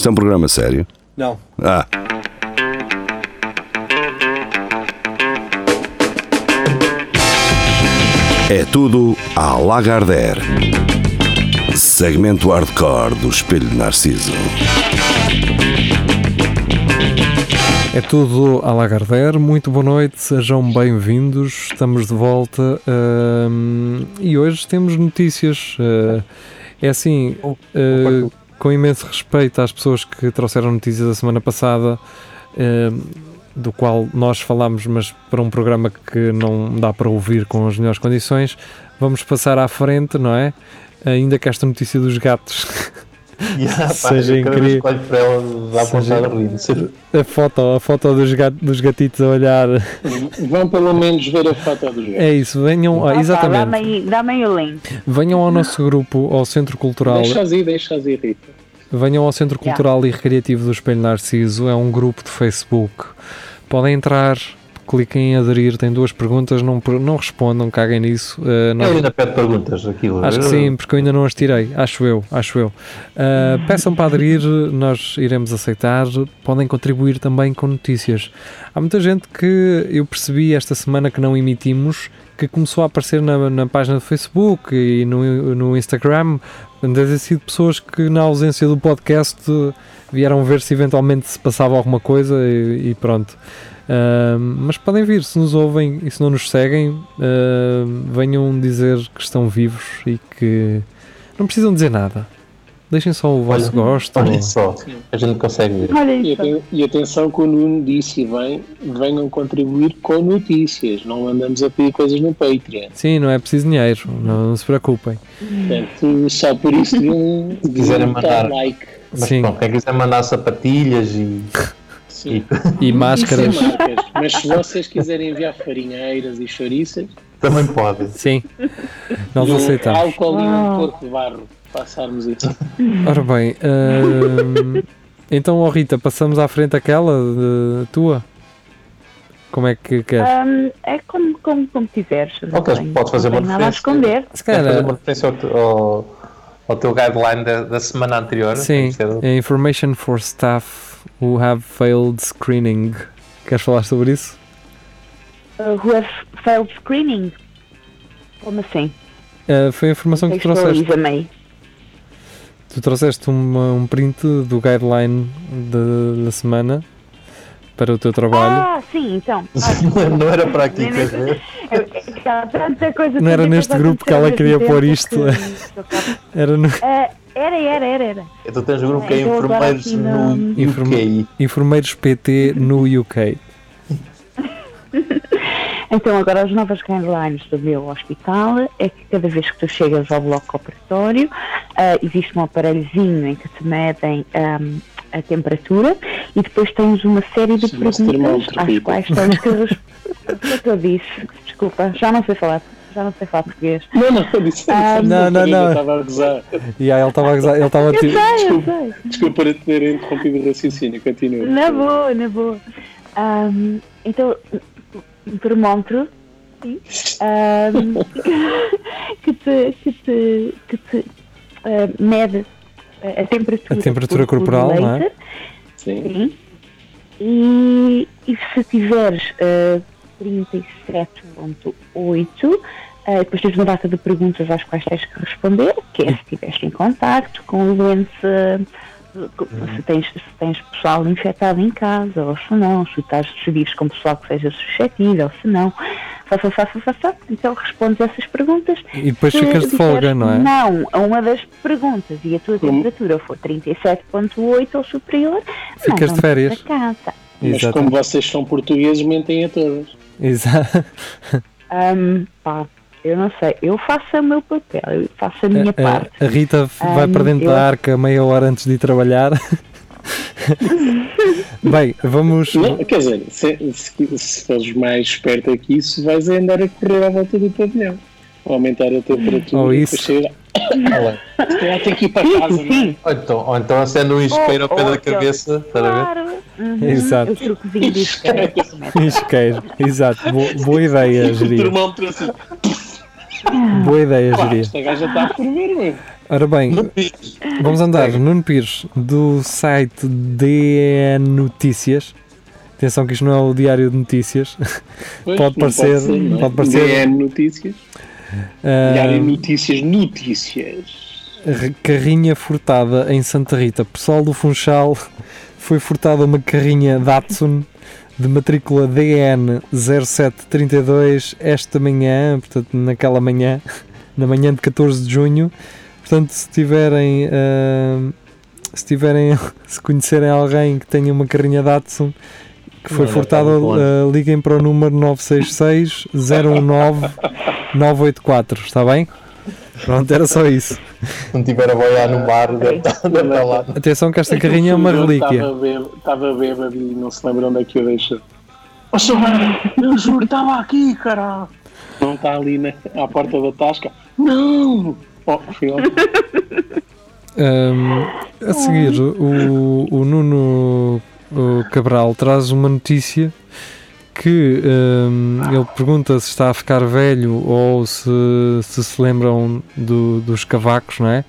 Isto 0.00 0.08
é 0.08 0.12
um 0.12 0.14
programa 0.14 0.48
sério? 0.48 0.86
Não. 1.14 1.38
Ah. 1.62 1.86
É 8.48 8.64
tudo 8.72 9.14
à 9.36 9.58
Lagardère. 9.58 10.40
Segmento 11.76 12.48
hardcore 12.48 13.14
do 13.16 13.28
Espelho 13.28 13.68
de 13.68 13.76
Narciso. 13.76 14.32
É 17.94 18.00
tudo 18.00 18.62
à 18.64 18.72
Lagardère, 18.72 19.38
muito 19.38 19.70
boa 19.70 19.84
noite, 19.84 20.18
sejam 20.18 20.62
bem-vindos, 20.72 21.68
estamos 21.72 22.06
de 22.06 22.14
volta 22.14 22.80
hum, 23.50 24.06
e 24.18 24.38
hoje 24.38 24.66
temos 24.66 24.96
notícias. 24.96 25.76
Uh, 25.78 26.24
é 26.80 26.88
assim, 26.88 27.36
uh, 27.44 28.32
com 28.60 28.70
imenso 28.70 29.06
respeito 29.06 29.60
às 29.60 29.72
pessoas 29.72 30.04
que 30.04 30.30
trouxeram 30.30 30.70
notícias 30.70 31.08
da 31.08 31.14
semana 31.14 31.40
passada, 31.40 31.98
uh, 32.54 33.30
do 33.56 33.72
qual 33.72 34.06
nós 34.14 34.40
falámos, 34.40 34.86
mas 34.86 35.12
para 35.30 35.42
um 35.42 35.50
programa 35.50 35.90
que 35.90 36.30
não 36.30 36.78
dá 36.78 36.92
para 36.92 37.08
ouvir 37.08 37.46
com 37.46 37.66
as 37.66 37.78
melhores 37.78 37.98
condições, 37.98 38.56
vamos 39.00 39.22
passar 39.24 39.58
à 39.58 39.66
frente, 39.66 40.18
não 40.18 40.34
é? 40.34 40.52
Ainda 41.04 41.38
que 41.38 41.48
esta 41.48 41.64
notícia 41.64 41.98
dos 41.98 42.18
gatos. 42.18 42.66
Yeah, 43.58 43.88
pá, 43.88 43.94
Seja 43.94 44.38
incrível. 44.38 44.80
que 44.82 44.86
olho 44.88 45.00
para 45.00 45.18
ela 45.18 45.70
dá 45.72 45.84
Seja- 45.86 46.14
vontade 46.20 46.36
de 46.36 46.48
rir. 46.48 46.58
Ser- 46.58 46.90
A 47.12 47.24
foto, 47.24 47.60
a 47.76 47.80
foto 47.80 48.14
dos, 48.14 48.32
gat- 48.34 48.54
dos 48.60 48.80
gatitos 48.80 49.20
a 49.20 49.26
olhar. 49.28 49.68
Vão 50.48 50.68
pelo 50.68 50.92
menos 50.94 51.26
ver 51.26 51.48
a 51.48 51.54
foto 51.54 51.86
dos 51.86 52.04
gatos. 52.04 52.14
É 52.20 52.32
isso, 52.34 52.62
venham, 52.62 53.06
ah, 53.06 53.16
exatamente, 53.16 53.74
aí, 53.74 54.02
dá-me 54.06 54.32
aí 54.34 54.46
o 54.46 54.58
link. 54.58 54.80
venham 55.06 55.40
ao 55.40 55.50
nosso 55.50 55.82
grupo, 55.84 56.28
ao 56.32 56.44
Centro 56.44 56.76
Cultural 56.76 57.22
Deixa-as 57.22 57.50
ir, 57.52 57.64
deixa-as 57.64 58.04
ir, 58.06 58.20
Rita. 58.22 58.48
Venham 58.92 59.24
ao 59.24 59.32
Centro 59.32 59.58
Cultural 59.58 60.04
e 60.04 60.10
Recreativo 60.10 60.64
do 60.64 60.72
Espelho 60.72 61.00
Narciso, 61.00 61.68
é 61.68 61.74
um 61.74 61.90
grupo 61.90 62.22
de 62.24 62.30
Facebook. 62.30 62.92
Podem 63.68 63.94
entrar, 63.94 64.36
cliquem 64.90 65.32
em 65.32 65.36
aderir, 65.36 65.76
tem 65.78 65.92
duas 65.92 66.10
perguntas, 66.10 66.62
não, 66.62 66.82
não 67.00 67.14
respondam, 67.16 67.70
caguem 67.70 68.00
nisso. 68.00 68.42
Uh, 68.42 68.74
nós- 68.74 68.88
Ele 68.88 68.96
ainda 68.96 69.10
pede 69.12 69.32
perguntas, 69.32 69.86
aquilo. 69.86 70.24
acho 70.24 70.40
que 70.40 70.44
sim, 70.46 70.74
porque 70.74 70.96
eu 70.96 70.98
ainda 70.98 71.12
não 71.12 71.24
as 71.24 71.32
tirei, 71.32 71.70
acho 71.76 72.04
eu, 72.04 72.24
acho 72.32 72.58
eu. 72.58 72.66
Uh, 72.66 73.64
peçam 73.68 73.94
para 73.94 74.06
aderir, 74.06 74.40
nós 74.42 75.14
iremos 75.18 75.52
aceitar. 75.52 76.06
Podem 76.42 76.66
contribuir 76.66 77.20
também 77.20 77.54
com 77.54 77.68
notícias. 77.68 78.32
Há 78.74 78.80
muita 78.80 78.98
gente 78.98 79.28
que 79.28 79.86
eu 79.90 80.04
percebi 80.04 80.54
esta 80.54 80.74
semana 80.74 81.08
que 81.08 81.20
não 81.20 81.36
emitimos, 81.36 82.10
que 82.36 82.48
começou 82.48 82.82
a 82.82 82.86
aparecer 82.88 83.22
na, 83.22 83.48
na 83.48 83.66
página 83.66 83.96
do 83.96 84.00
Facebook 84.00 84.74
e 84.74 85.04
no, 85.04 85.54
no 85.54 85.76
Instagram. 85.76 86.38
Devem 86.82 86.94
ter 87.06 87.18
sido 87.18 87.40
pessoas 87.40 87.78
que, 87.78 88.08
na 88.08 88.22
ausência 88.22 88.66
do 88.66 88.76
podcast, 88.76 89.38
vieram 90.12 90.42
ver 90.42 90.60
se 90.62 90.72
eventualmente 90.74 91.28
se 91.28 91.38
passava 91.38 91.76
alguma 91.76 92.00
coisa 92.00 92.34
e, 92.42 92.90
e 92.90 92.94
pronto. 92.94 93.36
Uh, 93.90 94.38
mas 94.38 94.78
podem 94.78 95.02
vir, 95.02 95.24
se 95.24 95.36
nos 95.36 95.52
ouvem 95.52 95.98
e 96.04 96.10
se 96.12 96.20
não 96.20 96.30
nos 96.30 96.48
seguem, 96.48 96.90
uh, 96.90 97.02
venham 98.12 98.60
dizer 98.60 98.98
que 99.12 99.20
estão 99.20 99.48
vivos 99.48 99.82
e 100.06 100.16
que 100.38 100.80
não 101.36 101.44
precisam 101.46 101.74
dizer 101.74 101.90
nada. 101.90 102.24
Deixem 102.88 103.12
só 103.12 103.32
o 103.32 103.42
vosso 103.42 103.66
Olha, 103.66 103.70
gosto. 103.72 104.16
Olha 104.18 104.42
só, 104.42 104.74
a 105.10 105.16
gente 105.16 105.38
consegue 105.38 105.74
ver. 105.74 105.94
Olha 105.94 106.12
E, 106.12 106.62
e 106.72 106.84
atenção 106.84 107.30
que 107.30 107.40
o 107.40 107.46
Nuno 107.46 107.84
disse 107.84 108.24
bem, 108.24 108.62
venham 108.80 109.28
contribuir 109.28 109.96
com 110.02 110.20
notícias, 110.22 111.04
não 111.04 111.26
andamos 111.28 111.60
a 111.62 111.70
pedir 111.70 111.92
coisas 111.92 112.20
no 112.20 112.32
Patreon. 112.34 112.88
Sim, 112.92 113.18
não 113.20 113.30
é 113.30 113.38
preciso 113.38 113.68
dinheiro, 113.68 114.00
não, 114.22 114.50
não 114.50 114.56
se 114.56 114.64
preocupem. 114.64 115.18
Portanto, 115.38 116.30
só 116.30 116.54
por 116.54 116.72
isso 116.74 116.96
deviam, 116.96 117.56
Se 117.62 117.70
quiserem 117.72 118.06
mandar. 118.08 118.48
like. 118.48 118.86
Mas 119.12 119.20
Sim. 119.28 119.42
pronto, 119.42 119.58
quem 119.58 119.70
quiser 119.72 119.92
mandar 119.92 120.22
sapatilhas 120.22 121.14
e. 121.14 121.40
Sim. 122.22 122.44
E 122.80 122.92
máscaras. 122.92 123.60
Marcas. 123.60 124.04
Mas 124.14 124.32
se 124.32 124.48
vocês 124.48 124.86
quiserem 124.86 125.30
enviar 125.30 125.54
farinheiras 125.54 126.38
e 126.38 126.46
chouriças, 126.46 127.06
Também 127.40 127.66
pode. 127.66 128.08
Sim, 128.10 128.42
nós 129.34 129.48
e 129.48 129.52
um 129.52 129.56
aceitamos. 129.56 129.98
álcool 129.98 130.38
e 130.40 130.42
um 130.42 130.76
porco 130.78 131.04
de 131.04 131.10
barro, 131.10 131.48
passarmos 131.72 132.26
isso. 132.26 132.54
Ora 133.08 133.22
bem, 133.22 133.56
hum, 133.64 134.82
então, 135.30 135.56
ó 135.58 135.68
Rita, 135.70 135.98
passamos 135.98 136.38
à 136.38 136.46
frente 136.48 136.76
aquela 136.76 137.12
de, 137.18 137.86
tua? 137.92 138.22
Como 139.50 139.66
é 139.66 139.74
que 139.74 140.02
queres? 140.04 140.28
Ahm, 140.28 140.70
é 140.84 140.98
como, 141.08 141.38
como, 141.38 141.66
como 141.68 141.88
quiseres. 141.88 142.34
Ok, 142.52 142.74
tenho- 142.74 142.92
pode 142.92 143.10
fazer 143.10 143.28
uma 143.30 143.40
referência. 143.40 143.68
esconder. 143.70 144.24
Se 144.34 144.44
Quer 144.44 144.56
fazer 144.56 144.68
calhar, 144.68 144.84
uma 144.84 144.92
referência 144.92 145.28
ao, 145.28 145.58
ao, 145.58 146.16
ao 146.68 146.76
teu 146.76 146.94
guideline 146.94 147.44
da, 147.44 147.62
da 147.64 147.80
semana 147.80 148.18
anterior? 148.18 148.56
sim, 148.56 148.90
é- 149.22 149.26
é 149.28 149.36
Information 149.38 149.94
for 149.94 150.18
Staff 150.18 150.89
Who 151.20 151.38
Have 151.42 151.62
Failed 151.62 152.20
Screening. 152.22 152.94
Queres 153.46 153.62
falar 153.62 153.82
sobre 153.84 154.12
isso? 154.12 154.38
Uh, 155.58 155.76
who 155.84 155.94
have 155.94 156.08
failed 156.42 156.70
screening? 156.76 157.32
Como 158.42 158.60
assim? 158.60 158.90
Uh, 159.48 159.70
foi 159.72 159.88
a 159.90 159.92
informação 159.92 160.30
que 160.30 160.38
tu 160.38 160.42
trouxeste. 160.42 160.86
Tu 162.72 162.80
trouxeste 162.80 163.28
uma- 163.28 163.72
um 163.72 163.86
print 163.86 164.22
do 164.22 164.60
guideline 164.60 165.28
de- 165.50 166.24
da 166.24 166.30
semana 166.30 166.82
para 167.76 167.92
o 167.92 167.98
teu 167.98 168.12
trabalho. 168.12 168.54
Ah, 168.62 168.82
sim, 168.92 169.16
então. 169.16 169.46
Ah, 169.56 170.08
Não 170.08 170.28
era 170.28 170.46
para 170.46 170.64
aqui, 170.64 170.86
tanta 172.22 172.92
coisa, 172.92 173.20
Não 173.20 173.30
era 173.30 173.46
neste 173.46 173.76
grupo 173.76 174.04
que 174.04 174.12
ela 174.12 174.30
queria 174.30 174.58
pôr 174.60 174.84
isto. 174.84 175.16
que- 175.16 176.38
Era 176.38 176.56
no 176.56 176.68
Ah, 176.82 177.10
era, 177.40 177.56
era, 177.58 177.84
era, 177.86 178.04
era. 178.04 178.24
Tu 178.52 178.62
tens 178.62 178.82
um 178.82 178.88
grupo 178.88 179.06
que 179.06 179.14
é 179.14 179.20
enfermeiros 179.22 179.92
no 179.92 180.60
Informe- 180.60 181.20
UK. 181.22 181.26
Enfermeiros 181.40 181.94
PT 181.94 182.54
no 182.56 183.00
UK. 183.00 183.38
Então, 185.92 186.16
agora 186.18 186.42
as 186.42 186.52
novas 186.52 186.80
guidelines 186.82 187.42
do 187.50 187.58
meu 187.58 187.88
hospital 187.88 188.60
é 188.78 188.88
que 188.88 189.04
cada 189.10 189.28
vez 189.28 189.50
que 189.50 189.58
tu 189.58 189.66
chegas 189.68 190.08
ao 190.12 190.20
bloco 190.20 190.56
operatório, 190.56 191.28
ah, 191.76 191.98
existe 192.00 192.38
um 192.38 192.42
aparelhozinho 192.42 193.26
em 193.26 193.34
que 193.34 193.48
te 193.48 193.66
medem 193.66 194.24
ahm, 194.32 194.78
a 195.12 195.20
temperatura 195.20 195.96
e 196.36 196.42
depois 196.42 196.70
tens 196.72 197.04
uma 197.04 197.22
série 197.34 197.56
de 197.56 197.66
perguntas 197.68 198.46
às 198.56 198.78
quais 198.78 199.06
tens 199.08 199.38
que 199.40 199.48
responder. 199.50 199.78
O 200.30 200.36
que 200.38 200.52
é 200.52 200.58
que 200.58 200.68
eu 200.68 200.76
disse? 200.76 201.28
Desculpa, 201.44 201.92
já 201.96 202.12
não 202.12 202.22
sei 202.22 202.36
falar, 202.36 202.62
já 202.94 203.04
não 203.04 203.12
sei 203.18 203.26
falar 203.26 203.42
português. 203.44 203.82
Não, 203.94 204.10
não, 204.10 204.26
eu 204.32 204.40
disse 204.40 204.70
Ah, 204.70 205.00
não, 205.02 205.30
não, 205.30 205.46
não. 205.46 205.62
Eu 205.64 205.68
estava 205.68 206.00
a 206.00 206.02
gozar. 206.02 206.42
E 206.78 206.90
aí 206.92 207.00
ele 207.00 207.08
estava 207.08 207.30
a 207.32 207.34
gozar, 207.36 207.56
ele 207.56 207.66
estava 207.66 207.84
a 207.90 207.92
Eu 207.92 208.00
tipo. 208.00 208.12
sei, 208.12 208.48
eu 208.50 208.62
sei. 208.62 208.94
Desculpa 209.04 209.44
por 209.44 209.54
ter 209.54 209.82
interrompido 209.94 210.38
o 210.38 210.46
raciocínio, 210.46 211.00
continua. 211.00 211.46
Na 211.46 211.70
boa, 211.70 212.14
na 212.14 212.28
boa. 212.28 212.60
Então, 214.04 214.36
um 215.26 215.36
termómetro 215.38 216.08
sim, 216.62 216.80
ahm, 217.20 217.94
que 219.22 219.32
te, 219.34 219.72
que 219.82 219.92
te, 219.92 220.54
que 220.68 220.76
te 220.76 221.04
ah, 221.64 221.88
mede 221.98 222.44
a 223.02 223.24
temperatura, 223.26 223.78
A 223.80 223.82
temperatura 223.82 224.26
por- 224.26 224.38
por 224.38 224.50
corporal, 224.52 224.80
não 224.80 224.96
é? 224.96 225.12
Sim. 225.76 226.02
sim. 226.02 226.32
E, 227.22 228.08
e 228.26 228.38
se 228.54 228.64
tiveres 228.64 229.22
ah, 229.40 229.80
37.8, 230.24 232.60
ah, 233.06 233.18
depois 233.18 233.40
tens 233.42 233.54
uma 233.56 233.64
data 233.64 233.88
de 233.88 233.96
perguntas 233.96 234.50
às 234.50 234.62
quais 234.64 234.84
tens 234.84 235.04
que 235.04 235.20
responder, 235.20 235.74
que 235.92 236.02
é 236.02 236.06
se 236.08 236.12
estiveste 236.22 236.66
em 236.66 236.70
contacto 236.70 237.42
com 237.46 237.74
doença, 237.74 238.60
co- 239.36 239.46
se 239.76 239.82
tens, 239.82 240.06
se 240.12 240.20
tens 240.38 240.60
pessoal 240.72 241.06
infectado 241.06 241.60
em 241.60 241.70
casa 241.70 242.22
ou 242.24 242.36
se 242.36 242.54
não, 242.54 242.86
se, 242.86 243.00
estás, 243.00 243.26
se 243.44 243.50
vives 243.50 243.74
com 243.74 243.88
pessoal 243.88 244.16
que 244.16 244.28
seja 244.28 244.50
suscetível, 244.50 245.30
se 245.40 245.48
não. 245.48 245.72
Fa, 246.26 246.38
fa, 246.38 246.48
fa, 246.50 246.66
fa, 246.66 246.80
fa, 246.80 246.92
fa. 246.92 247.14
Então 247.28 247.54
respondes 247.54 248.00
essas 248.00 248.24
perguntas. 248.26 248.78
E 248.94 249.10
depois 249.10 249.32
Se 249.32 249.40
ficas 249.40 249.68
de 249.68 249.76
folga, 249.76 250.14
não 250.14 250.32
é? 250.32 250.38
Não, 250.38 250.86
a 250.92 250.98
uma 251.00 251.20
das 251.20 251.40
perguntas 251.60 252.18
e 252.24 252.36
a 252.36 252.38
tua 252.38 252.56
Como? 252.56 252.72
temperatura 252.84 253.18
for 253.18 253.36
37.8 253.36 254.68
ou 254.74 254.84
superior, 254.84 255.42
Ficas 255.78 255.94
de 255.98 256.02
mandam-te 256.02 256.20
férias. 256.20 256.64
Mas 257.42 257.62
como 257.72 257.90
vocês 257.90 258.30
são 258.30 258.44
portugueses, 258.44 259.04
mentem 259.04 259.44
a 259.44 259.48
todas. 259.48 259.88
Exato. 260.20 260.84
Ahm, 261.70 262.24
pá, 262.42 262.66
eu 263.04 263.16
não 263.16 263.30
sei, 263.40 263.54
eu 263.62 263.78
faço 263.78 264.16
o 264.18 264.22
meu 264.22 264.42
papel, 264.42 264.82
eu 265.02 265.08
faço 265.16 265.46
a 265.46 265.48
minha 265.48 265.64
A- 265.66 265.70
a- 265.70 265.72
parte. 265.72 266.10
A 266.24 266.26
Rita 266.28 266.64
f- 266.66 266.84
vai 266.94 267.06
para 267.08 267.24
dentro 267.24 267.46
eu- 267.46 267.50
da 267.52 267.66
arca 267.68 267.96
meia 267.96 268.22
hora 268.24 268.46
antes 268.46 268.66
de 268.66 268.72
ir 268.74 268.78
trabalhar. 268.78 269.32
Bem, 271.62 271.94
vamos. 272.02 272.54
Não, 272.54 272.76
quer 272.78 272.98
dizer, 272.98 273.22
se, 273.30 273.58
se, 273.72 274.18
se 274.18 274.46
fores 274.46 274.72
mais 274.74 275.06
esperto 275.08 275.50
aqui, 275.50 275.76
isso 275.78 276.02
vais 276.04 276.28
andar 276.28 276.62
a 276.62 276.68
correr 276.68 277.04
à 277.04 277.10
volta 277.10 277.38
do 277.38 277.50
pavilhão. 277.50 277.98
Aumentar 278.44 278.86
a 278.86 279.02
temperatura. 279.02 279.62
Ou 279.62 279.72
e 279.74 279.82
isso. 279.82 279.96
chegar- 280.02 280.32
Calhar 280.52 281.80
tem 281.82 281.94
que 281.94 282.04
ir 282.06 282.08
para 282.08 282.26
Sim, 282.26 282.40
casa, 282.40 282.56
sim, 282.56 282.68
é? 282.68 282.72
sim. 282.72 282.96
Ou 283.04 283.12
então, 283.12 283.46
ou 283.46 283.56
então 283.56 283.82
acende 283.82 284.12
um 284.12 284.20
isqueiro 284.20 284.64
ao 284.64 284.68
pé 284.68 284.74
Ou- 284.76 284.80
ou 284.82 284.88
da 284.90 284.94
aquele- 284.96 285.16
cabeça, 285.16 285.62
estás 285.66 285.84
a 285.84 285.90
ver? 285.90 286.04
Claro. 286.04 286.30
Uhum. 286.58 286.88
Exato. 286.90 287.34
De 287.34 288.00
isqueiro. 288.00 288.52
Isqueiro. 289.02 289.62
Exato. 289.78 290.32
Bo- 290.32 290.64
boa 290.64 290.82
ideia, 290.82 291.30
O 291.30 291.34
geria. 291.34 291.64
assim. 292.08 292.30
Boa 293.84 294.00
ideia, 294.00 294.36
Pá, 294.36 294.44
geria. 294.44 294.60
esta 294.60 294.80
gaja 294.82 295.06
está 295.06 295.22
a 295.24 295.28
ferver, 295.34 295.74
meu. 295.74 295.94
Ora 296.28 296.46
bem, 296.46 296.72
vamos 297.62 297.80
andar. 297.80 298.08
Nuno 298.10 298.42
Pires, 298.42 298.86
do 298.94 299.42
site 299.42 300.06
DN 300.06 301.28
Notícias. 301.28 302.14
Atenção 302.76 303.06
que 303.06 303.12
isto 303.14 303.24
não 303.24 303.32
é 303.32 303.40
o 303.50 303.52
diário 303.54 303.90
de 303.90 303.96
notícias. 303.96 304.56
Pois, 305.24 305.36
Pode 305.36 305.54
parecer- 305.56 305.98
ser, 306.00 306.12
não 306.18 306.36
é? 306.36 306.40
pode 306.40 306.54
parecer- 306.54 306.86
DN 306.86 307.16
Notícias. 307.24 307.74
Ah, 308.64 308.92
Diário 308.92 309.22
Notícias, 309.22 309.82
Notícias. 309.82 311.10
Carrinha 311.82 312.36
furtada 312.36 313.12
em 313.12 313.22
Santa 313.22 313.56
Rita. 313.56 313.84
Pessoal 313.84 314.22
do 314.22 314.32
Funchal 314.32 314.96
foi 315.58 315.78
furtada 315.78 316.24
uma 316.24 316.38
carrinha 316.38 316.98
Datsun 316.98 317.62
de 318.18 318.28
matrícula 318.28 318.86
DN 318.86 319.60
0732 319.72 321.34
esta 321.40 321.78
manhã, 321.78 322.38
portanto, 322.38 322.76
naquela 322.76 323.20
manhã, 323.20 323.60
na 324.16 324.26
manhã 324.26 324.52
de 324.52 324.60
14 324.60 325.04
de 325.04 325.12
junho. 325.12 325.50
Portanto, 326.00 326.30
se 326.30 326.48
tiverem, 326.50 327.28
ah, 327.32 328.12
se 328.74 328.84
tiverem, 328.84 329.38
se 329.66 329.80
conhecerem 329.80 330.28
alguém 330.28 330.78
que 330.78 330.86
tenha 330.86 331.12
uma 331.12 331.26
carrinha 331.26 331.62
Datsun 331.62 332.12
que 332.82 332.94
foi 332.94 333.06
furtada, 333.06 333.50
está 333.50 333.60
muito 333.60 333.66
longe. 333.66 333.82
ah, 333.82 334.10
liguem 334.12 334.40
para 334.40 334.56
o 334.56 334.62
número 334.62 334.94
966 334.94 336.08
019 336.12 337.08
984, 337.74 338.60
está 338.64 338.84
bem? 338.84 339.06
Pronto, 339.84 340.12
era 340.12 340.26
só 340.26 340.46
isso. 340.46 340.74
Se 341.02 341.34
não 341.34 341.42
tiver 341.42 341.70
a 341.70 341.74
boiar 341.74 342.10
no 342.10 342.26
mar, 342.26 342.48
deve 342.56 342.76
estar, 342.76 343.08
deve 343.08 343.28
estar 343.28 343.44
lá. 343.44 343.64
Atenção 343.74 344.12
que 344.12 344.20
esta 344.20 344.38
carrinha 344.38 344.72
é 344.72 344.74
uma 344.74 344.92
relíquia. 344.92 345.42
Estava 345.96 346.34
bêbado, 346.34 346.76
e 346.76 346.94
não 346.94 347.10
se 347.10 347.26
lembra 347.26 347.48
onde 347.48 347.60
é 347.60 347.64
que 347.64 347.78
eu 347.78 347.84
deixei. 347.84 348.20
Ó 348.92 348.98
senhora, 348.98 349.60
eu 349.80 349.96
juro, 349.96 350.24
estava 350.24 350.56
aqui, 350.56 350.94
caralho. 350.96 351.48
Não 352.00 352.14
está 352.14 352.34
ali 352.34 352.58
na, 352.58 352.72
à 353.02 353.06
porta 353.08 353.40
da 353.40 353.52
tasca? 353.52 353.90
Não! 354.18 354.96
Oh, 355.26 355.38
fui. 355.52 355.70
Hum, 357.38 358.04
a 358.46 358.52
seguir, 358.52 359.00
o, 359.00 359.86
o 359.90 360.04
Nuno 360.04 361.00
o 361.32 361.64
Cabral 361.70 362.14
traz 362.14 362.50
uma 362.50 362.68
notícia 362.68 363.32
que 364.14 364.62
hum, 365.10 365.40
ele 365.52 365.64
pergunta 365.76 366.18
se 366.20 366.28
está 366.28 366.50
a 366.50 366.54
ficar 366.54 366.84
velho 366.84 367.34
ou 367.46 367.86
se 367.86 368.10
se, 368.62 368.82
se 368.84 369.00
lembram 369.00 369.62
do- 369.76 370.20
dos 370.20 370.44
cavacos, 370.44 370.98
não 371.00 371.08
é? 371.08 371.24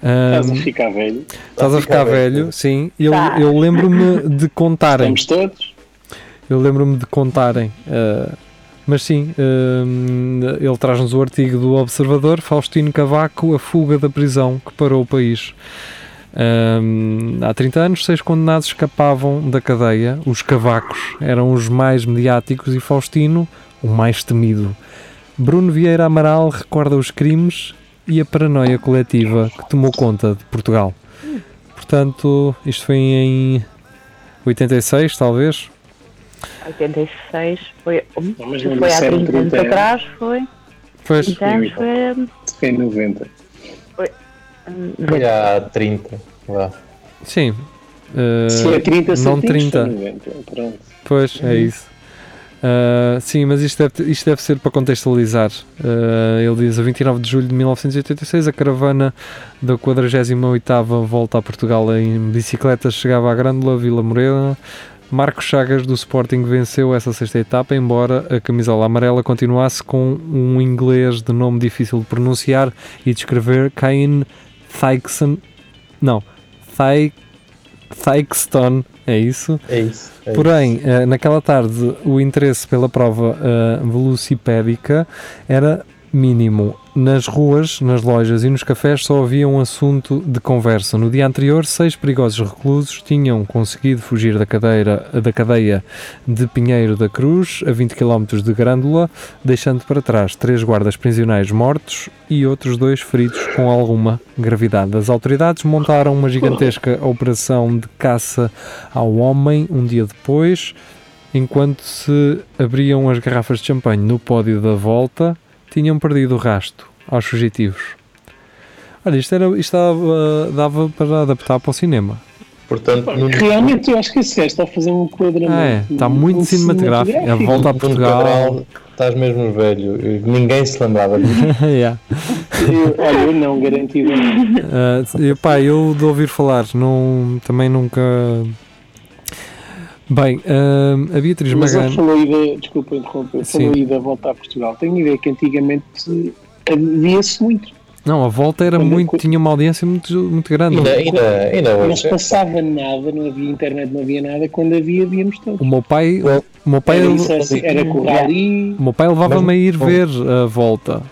Estás 0.00 0.50
a 0.50 0.52
Hum, 0.52 0.56
ficar 0.56 0.90
velho. 0.90 1.24
estás 1.50 1.74
a 1.74 1.80
ficar 1.80 2.04
velho, 2.04 2.52
sim. 2.52 2.90
Eu, 2.98 3.12
Tá. 3.12 3.36
eu 3.40 3.58
lembro-me 3.58 4.28
de 4.28 4.48
contarem. 4.48 5.12
Estamos 5.14 5.26
todos. 5.26 5.74
Eu 6.48 6.60
lembro-me 6.60 6.96
de 6.96 7.06
contarem. 7.06 7.72
uh, 7.86 8.32
mas 8.86 9.02
sim, 9.02 9.34
hum, 9.38 10.40
ele 10.60 10.76
traz-nos 10.78 11.12
o 11.12 11.20
artigo 11.20 11.58
do 11.58 11.74
Observador, 11.74 12.40
Faustino 12.40 12.90
Cavaco, 12.92 13.54
a 13.54 13.58
fuga 13.58 13.98
da 13.98 14.08
prisão 14.08 14.58
que 14.64 14.72
parou 14.72 15.02
o 15.02 15.06
país. 15.06 15.52
Hum, 16.38 17.38
há 17.42 17.52
30 17.52 17.80
anos, 17.80 18.04
seis 18.04 18.22
condenados 18.22 18.68
escapavam 18.68 19.50
da 19.50 19.60
cadeia. 19.60 20.20
Os 20.24 20.40
cavacos 20.40 21.16
eram 21.20 21.52
os 21.52 21.68
mais 21.68 22.04
mediáticos 22.04 22.74
e 22.74 22.80
Faustino, 22.80 23.48
o 23.82 23.88
mais 23.88 24.22
temido. 24.22 24.76
Bruno 25.36 25.72
Vieira 25.72 26.04
Amaral 26.04 26.48
recorda 26.48 26.96
os 26.96 27.10
crimes 27.10 27.74
e 28.06 28.20
a 28.20 28.24
paranoia 28.24 28.78
coletiva 28.78 29.50
que 29.50 29.68
tomou 29.68 29.90
conta 29.90 30.34
de 30.34 30.44
Portugal. 30.44 30.94
Portanto, 31.74 32.54
isto 32.64 32.86
foi 32.86 32.96
em 32.96 33.64
86, 34.44 35.16
talvez. 35.16 35.68
86 36.66 37.60
foi. 37.82 38.04
foi 38.14 38.84
há 38.84 38.86
disseram 38.88 39.24
30 39.24 39.38
anos 39.38 39.50
30 39.50 39.56
anos. 39.56 39.72
atrás, 39.72 40.02
foi. 40.18 40.48
Pois, 41.04 41.26
30 41.26 41.44
anos 41.44 41.72
foi. 41.72 42.28
Foi 42.58 42.68
em 42.68 42.78
90. 42.78 43.26
Há 45.56 45.60
30. 45.60 46.20
Vá. 46.46 46.70
sim. 47.24 47.50
Uh, 47.50 48.48
Se 48.48 48.66
é 48.68 48.80
30 48.80 49.10
não 49.10 49.16
centímetros, 49.16 49.70
30. 49.70 49.84
foi 49.84 49.94
90. 49.94 50.30
Pronto. 50.50 50.78
Pois, 51.04 51.40
é 51.42 51.56
isso. 51.56 51.86
Uh, 52.58 53.20
sim, 53.20 53.44
mas 53.44 53.60
isto 53.62 53.86
deve, 53.86 54.10
isto 54.10 54.24
deve 54.24 54.42
ser 54.42 54.58
para 54.58 54.70
contextualizar. 54.70 55.50
Uh, 55.78 56.40
ele 56.40 56.66
diz: 56.66 56.78
a 56.78 56.82
29 56.82 57.20
de 57.20 57.30
julho 57.30 57.46
de 57.46 57.54
1986, 57.54 58.48
a 58.48 58.52
caravana 58.52 59.14
da 59.62 59.78
48 59.78 60.84
volta 61.06 61.38
a 61.38 61.42
Portugal 61.42 61.96
em 61.96 62.18
bicicleta 62.30 62.90
chegava 62.90 63.30
à 63.30 63.34
Grândola, 63.34 63.76
Vila 63.76 64.02
Morena. 64.02 64.56
Marcos 65.10 65.44
Chagas 65.44 65.86
do 65.86 65.94
Sporting 65.94 66.42
venceu 66.42 66.94
essa 66.94 67.14
sexta 67.14 67.38
etapa, 67.38 67.74
embora 67.74 68.26
a 68.28 68.40
camisola 68.40 68.84
amarela 68.84 69.22
continuasse 69.22 69.82
com 69.82 70.18
um 70.30 70.60
inglês 70.60 71.22
de 71.22 71.32
nome 71.32 71.58
difícil 71.58 72.00
de 72.00 72.04
pronunciar 72.04 72.70
e 73.06 73.14
de 73.14 73.20
escrever 73.20 73.70
Cain 73.70 74.24
Thykson. 74.68 75.38
Não, 76.00 76.22
Thykeston, 78.04 78.84
é 79.06 79.18
isso? 79.18 79.58
É 79.68 79.80
isso. 79.80 80.12
é 80.26 80.32
Porém, 80.32 80.80
eh, 80.84 81.06
naquela 81.06 81.40
tarde, 81.40 81.96
o 82.04 82.20
interesse 82.20 82.68
pela 82.68 82.88
prova 82.88 83.36
eh, 83.40 83.80
velocipédica 83.82 85.08
era 85.48 85.84
mínimo. 86.12 86.74
Nas 86.94 87.26
ruas, 87.26 87.80
nas 87.80 88.02
lojas 88.02 88.42
e 88.42 88.50
nos 88.50 88.64
cafés 88.64 89.04
só 89.04 89.22
havia 89.22 89.46
um 89.46 89.60
assunto 89.60 90.20
de 90.26 90.40
conversa. 90.40 90.98
No 90.98 91.08
dia 91.08 91.26
anterior, 91.26 91.64
seis 91.64 91.94
perigosos 91.94 92.48
reclusos 92.48 93.00
tinham 93.02 93.44
conseguido 93.44 94.02
fugir 94.02 94.36
da, 94.36 94.44
cadeira, 94.44 95.08
da 95.12 95.32
cadeia 95.32 95.84
de 96.26 96.46
Pinheiro 96.48 96.96
da 96.96 97.08
Cruz, 97.08 97.62
a 97.66 97.70
20 97.70 97.94
km 97.94 98.24
de 98.42 98.52
Grândola, 98.52 99.08
deixando 99.44 99.84
para 99.84 100.02
trás 100.02 100.34
três 100.34 100.62
guardas 100.64 100.96
prisionais 100.96 101.52
mortos 101.52 102.08
e 102.28 102.44
outros 102.44 102.76
dois 102.76 103.00
feridos 103.00 103.46
com 103.54 103.70
alguma 103.70 104.20
gravidade. 104.36 104.96
As 104.96 105.08
autoridades 105.08 105.62
montaram 105.62 106.12
uma 106.12 106.28
gigantesca 106.28 106.98
operação 107.00 107.78
de 107.78 107.86
caça 107.96 108.50
ao 108.92 109.14
homem 109.16 109.68
um 109.70 109.86
dia 109.86 110.04
depois, 110.04 110.74
enquanto 111.32 111.82
se 111.82 112.40
abriam 112.58 113.08
as 113.08 113.18
garrafas 113.18 113.60
de 113.60 113.66
champanhe 113.66 114.02
no 114.02 114.18
pódio 114.18 114.60
da 114.60 114.74
volta, 114.74 115.36
tinham 115.70 115.98
perdido 115.98 116.34
o 116.34 116.38
rasto 116.38 116.88
aos 117.08 117.24
fugitivos. 117.24 117.80
Olha, 119.04 119.16
isto, 119.16 119.34
era, 119.34 119.46
isto 119.58 119.72
dava, 119.76 120.50
dava 120.54 120.88
para 120.90 121.22
adaptar 121.22 121.58
para 121.60 121.70
o 121.70 121.72
cinema. 121.72 122.20
Portanto, 122.68 123.10
no, 123.16 123.28
Realmente, 123.28 123.90
eu 123.90 123.98
acho 123.98 124.12
que 124.12 124.18
esse 124.18 124.36
gajo 124.36 124.46
está 124.48 124.64
a 124.64 124.66
fazer 124.66 124.90
um 124.90 125.04
enquadramento. 125.04 125.52
Ah, 125.52 125.64
é, 125.64 125.84
está 125.90 126.08
muito 126.08 126.40
um 126.40 126.44
cinematográfico. 126.44 127.18
A 127.30 127.34
volta 127.36 127.70
a 127.70 127.74
Portugal. 127.74 128.18
Cabral, 128.22 128.66
estás 128.90 129.14
mesmo 129.14 129.52
velho. 129.52 129.96
Ninguém 130.26 130.66
se 130.66 130.82
lembrava 130.82 131.18
disso. 131.18 131.32
Yeah. 131.64 131.98
Eu- 132.70 132.94
Olha, 132.98 133.18
eu 133.20 133.32
não, 133.32 133.58
garantidamente. 133.58 134.60
Uh, 134.60 135.22
e, 135.22 135.34
pá, 135.36 135.58
eu 135.60 135.94
de 135.96 136.04
ouvir 136.04 136.28
falar, 136.28 136.66
não, 136.74 137.40
também 137.46 137.70
nunca. 137.70 138.02
Bem, 140.10 140.36
uh, 140.38 141.16
a 141.16 141.20
Beatriz 141.20 141.52
Mas 141.54 141.74
Magano. 141.74 141.94
falou 141.94 142.14
aí 142.14 142.26
da. 142.54 142.60
Desculpa 142.60 142.96
interromper. 142.96 143.44
Sim. 143.44 143.58
Falou 143.58 143.74
aí 143.74 143.84
da 143.86 143.98
volta 143.98 144.30
a 144.30 144.34
Portugal. 144.34 144.76
Tenho 144.80 144.98
ideia 144.98 145.18
que 145.18 145.28
antigamente 145.28 146.32
havia-se 146.70 147.42
muito. 147.42 147.78
Não, 148.06 148.24
a 148.24 148.28
volta 148.28 148.64
era 148.64 148.78
Quando- 148.78 148.88
muito. 148.90 149.18
tinha 149.18 149.36
uma 149.38 149.50
audiência 149.50 149.86
muito, 149.86 150.14
muito 150.18 150.48
grande. 150.48 150.78
Ainda, 150.78 150.90
ainda, 150.92 151.38
ainda 151.52 151.76
Não 151.76 151.88
hoje. 151.88 152.02
se 152.02 152.08
passava 152.08 152.62
nada, 152.62 153.12
não 153.12 153.26
havia 153.26 153.50
internet, 153.50 153.92
não 153.92 154.00
havia 154.00 154.22
nada. 154.22 154.48
Quando 154.48 154.74
havia, 154.74 155.04
víamos 155.04 155.38
todos. 155.40 155.60
O 155.60 155.64
meu 155.64 155.82
pai, 155.82 156.22
o 156.64 156.70
meu 156.70 156.80
pai, 156.80 157.00
Era, 157.00 157.36
assim, 157.38 157.60
era 157.62 157.84
com 157.84 157.98
o 158.00 158.82
meu 158.82 158.92
pai 158.94 159.08
levava-me 159.08 159.52
a 159.52 159.56
ir 159.56 159.76
ver 159.76 160.08
a 160.42 160.46
volta. 160.46 161.02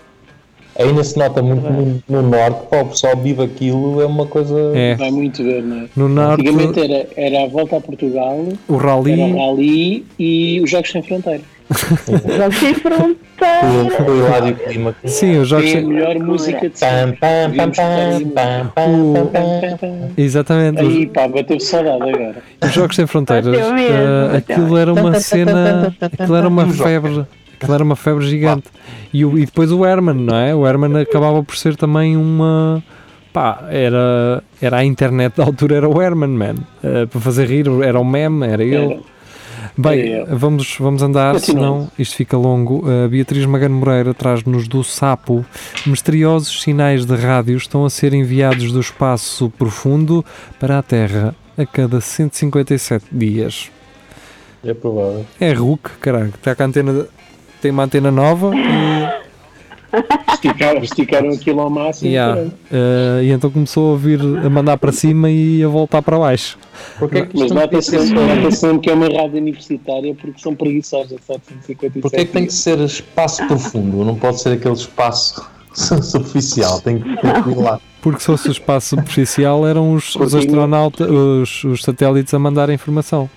Ainda 0.79 1.03
se 1.03 1.17
nota 1.17 1.41
muito 1.41 1.63
no, 1.71 2.03
no 2.07 2.21
norte, 2.29 2.67
pá, 2.69 2.81
o 2.81 2.85
pessoal 2.87 3.17
vive 3.17 3.43
aquilo, 3.43 3.99
é 4.01 4.05
uma 4.05 4.25
coisa. 4.27 4.55
É, 4.75 4.95
Vai 4.95 5.09
muito 5.11 5.43
ver, 5.43 5.63
não 5.63 5.77
é? 5.81 5.85
no 5.95 6.07
norte, 6.07 6.47
Antigamente 6.47 6.79
era, 6.79 7.07
era 7.15 7.45
a 7.45 7.47
volta 7.47 7.77
a 7.77 7.81
Portugal, 7.81 8.45
o 8.67 8.75
era 8.75 8.83
rally. 8.85 9.19
o 9.21 9.37
rally 9.37 10.05
e 10.19 10.61
os 10.61 10.69
Jogos 10.69 10.91
Sem 10.91 11.01
Fronteira. 11.01 11.41
Jogos 12.37 12.57
sem 12.59 12.71
O, 12.71 12.75
fronteira. 12.75 14.09
o 14.11 14.17
Hilário 14.17 14.55
Clima. 14.55 14.95
Sim, 15.03 15.39
os 15.39 15.49
jogos. 15.49 15.73
É 15.73 15.79
a 15.79 15.81
melhor 15.81 16.17
música 16.19 16.69
de 16.69 16.79
sempre. 16.79 17.19
Exatamente, 20.17 20.79
Aí 20.79 21.05
pá, 21.07 21.27
bateu 21.27 21.59
saudade 21.59 22.03
agora. 22.09 22.35
os 22.63 22.71
Jogos 22.71 22.95
Sem 22.95 23.05
Fronteiras. 23.07 23.51
Bateu 23.57 23.73
mesmo, 23.73 23.95
uh, 23.95 24.31
bateu. 24.33 24.55
aquilo 24.55 24.77
era 24.77 24.93
uma 24.93 25.19
cena. 25.19 25.95
Aquilo 25.99 26.35
era 26.35 26.47
uma 26.47 26.67
febre. 26.67 27.25
Aquilo 27.59 27.73
era 27.73 27.83
uma 27.83 27.95
febre 27.95 28.25
gigante. 28.27 28.67
E, 29.13 29.25
o- 29.25 29.37
e 29.37 29.45
depois 29.45 29.71
o 29.71 29.85
Herman, 29.85 30.15
não 30.15 30.35
é? 30.35 30.53
O 30.55 30.65
Herman 30.67 31.01
acabava 31.01 31.43
por 31.43 31.55
ser 31.57 31.75
também 31.75 32.15
uma. 32.15 32.83
Pá, 33.33 33.65
era, 33.69 34.43
era 34.61 34.77
a 34.77 34.85
internet 34.85 35.35
da 35.37 35.43
altura, 35.43 35.75
era 35.75 35.89
o 35.89 36.01
Herman, 36.01 36.29
man. 36.29 36.55
Uh, 36.83 37.07
para 37.07 37.21
fazer 37.21 37.45
rir, 37.47 37.67
era 37.83 37.99
o 37.99 38.05
meme, 38.05 38.47
era 38.47 38.63
ele. 38.63 38.93
Era. 38.93 39.17
Bem, 39.79 40.11
É. 40.13 40.25
vamos, 40.25 40.75
vamos 40.79 41.03
andar, 41.03 41.39
senão 41.39 41.87
isto 41.99 42.15
fica 42.15 42.35
longo. 42.35 42.83
A 42.89 43.07
Beatriz 43.07 43.45
Magano 43.45 43.75
Moreira 43.75 44.11
traz-nos 44.11 44.67
do 44.67 44.83
Sapo. 44.83 45.45
Misteriosos 45.85 46.61
sinais 46.63 47.05
de 47.05 47.15
rádio 47.15 47.55
estão 47.57 47.85
a 47.85 47.89
ser 47.89 48.11
enviados 48.13 48.71
do 48.71 48.79
espaço 48.79 49.51
profundo 49.55 50.25
para 50.59 50.79
a 50.79 50.81
Terra 50.81 51.35
a 51.55 51.63
cada 51.65 52.01
157 52.01 53.05
dias. 53.11 53.69
É 54.63 54.73
provável. 54.73 55.25
É 55.39 55.53
RUC, 55.53 55.91
caralho, 56.01 56.29
está 56.29 56.55
com 56.55 56.63
a 56.63 56.65
antena, 56.65 57.05
tem 57.67 57.71
uma 57.71 57.83
antena 57.83 58.09
nova 58.09 58.51
e 58.55 59.27
Esticaram, 60.33 60.81
esticaram 60.81 61.29
aquilo 61.29 61.61
ao 61.61 61.69
máximo. 61.69 62.11
Yeah. 62.11 62.41
Uh, 62.41 63.23
e 63.23 63.31
então 63.31 63.49
começou 63.49 63.87
a 63.87 63.91
ouvir 63.91 64.19
a 64.19 64.49
mandar 64.49 64.77
para 64.77 64.91
cima 64.91 65.29
e 65.29 65.63
a 65.63 65.67
voltar 65.67 66.01
para 66.01 66.19
baixo. 66.19 66.57
Porquê 66.99 67.19
é 67.19 67.25
que 67.25 67.37
Mas 67.37 67.51
nota-se 67.51 67.91
mesmo 67.97 68.79
que 68.81 68.89
é 68.89 68.93
uma 68.93 69.07
rádio 69.07 69.37
universitária 69.37 70.13
porque 70.13 70.39
são 70.41 70.53
preguiçosos 70.53 71.13
a 71.13 71.33
757. 71.33 72.01
Porquê 72.01 72.17
é 72.17 72.25
que 72.25 72.31
tem 72.31 72.45
que 72.45 72.53
ser 72.53 72.77
espaço 72.79 73.47
profundo? 73.47 74.03
Não 74.03 74.15
pode 74.15 74.41
ser 74.41 74.53
aquele 74.53 74.75
espaço 74.75 75.43
superficial. 75.73 76.81
Tem 76.81 76.99
que, 76.99 77.21
tem 77.21 77.43
que 77.43 77.49
ir 77.49 77.57
lá. 77.57 77.79
Porque 78.01 78.19
se 78.19 78.25
fosse 78.25 78.49
o 78.49 78.51
espaço 78.51 78.89
superficial 78.89 79.65
eram 79.65 79.93
os, 79.93 80.09
os 80.09 80.15
Porque- 80.15 80.37
astronautas, 80.37 81.09
os, 81.09 81.63
os 81.63 81.81
satélites 81.81 82.33
a 82.33 82.39
mandar 82.39 82.69
informação. 82.69 83.29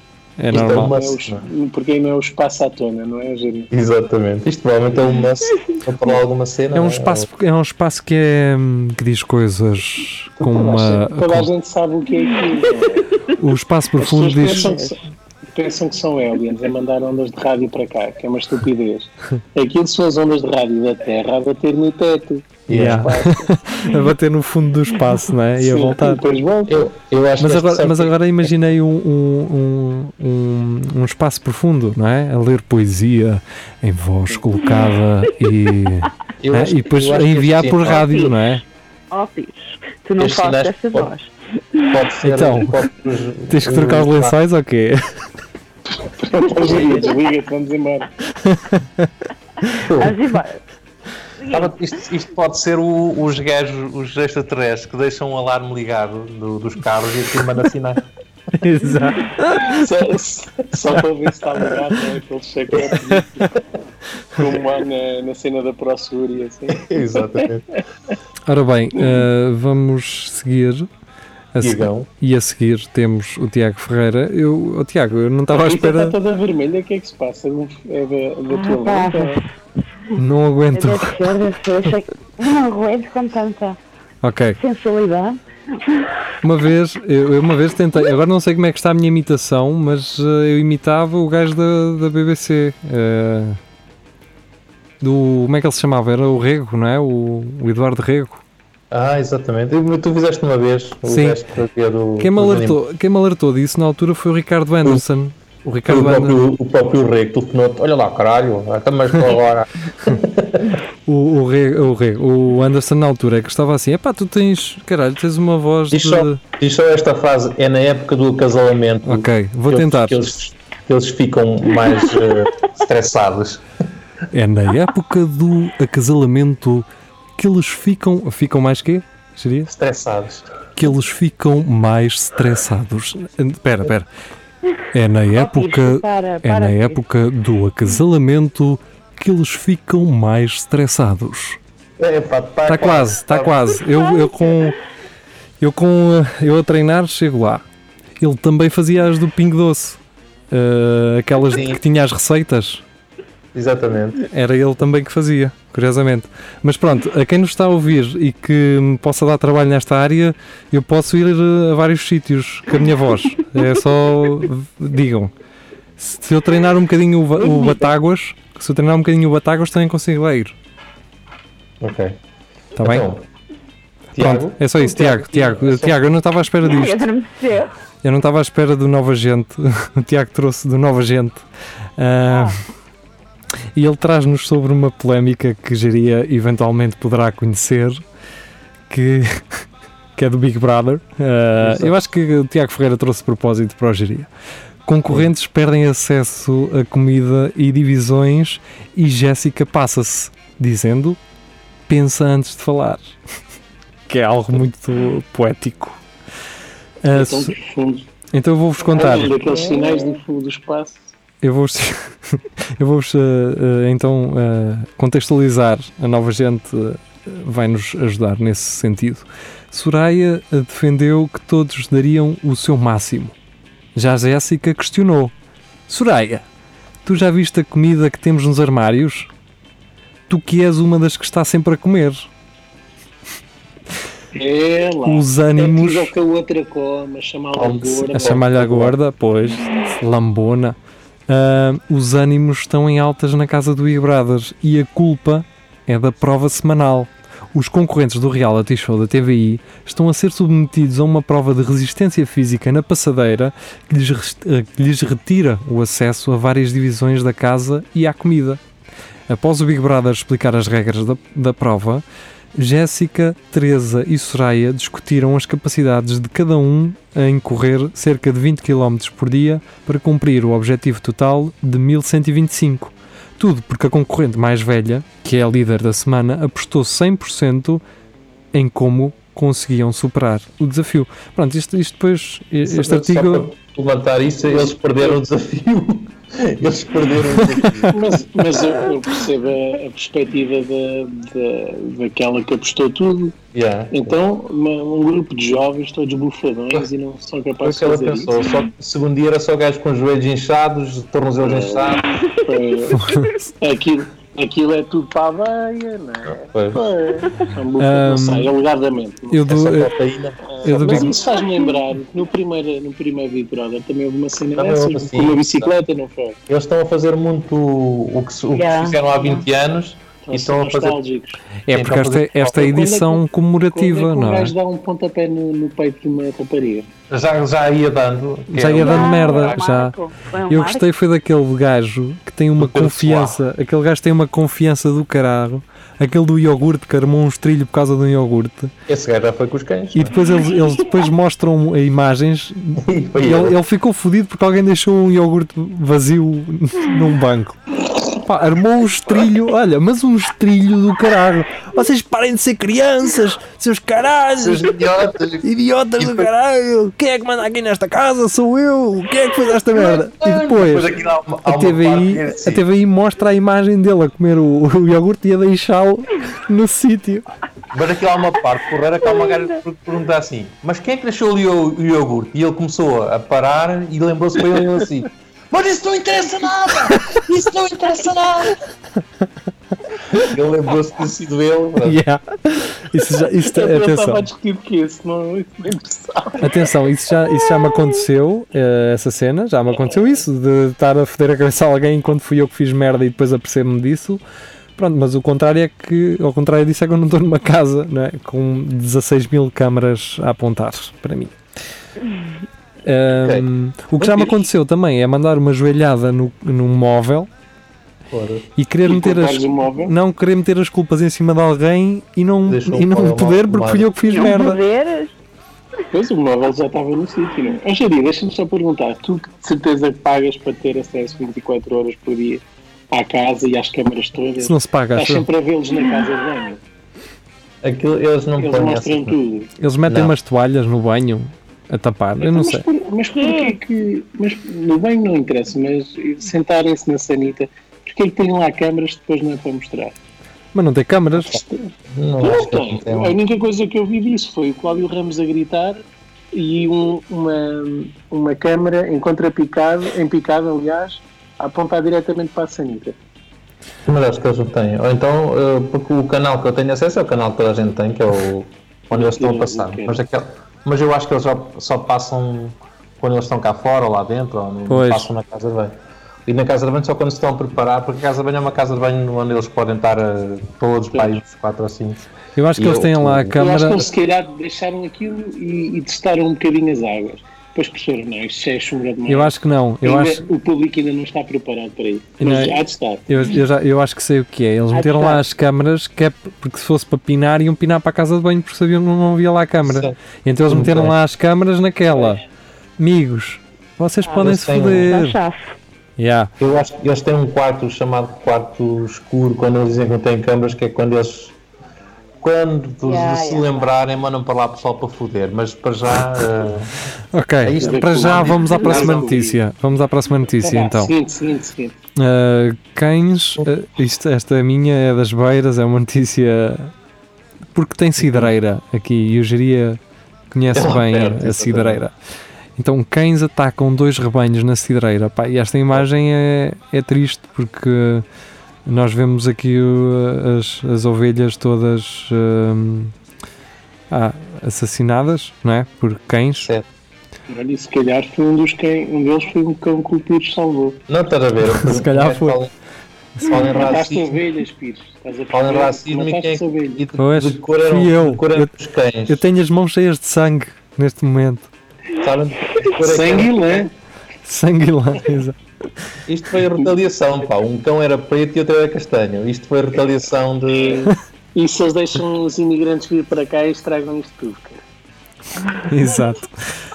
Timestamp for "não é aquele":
61.95-62.43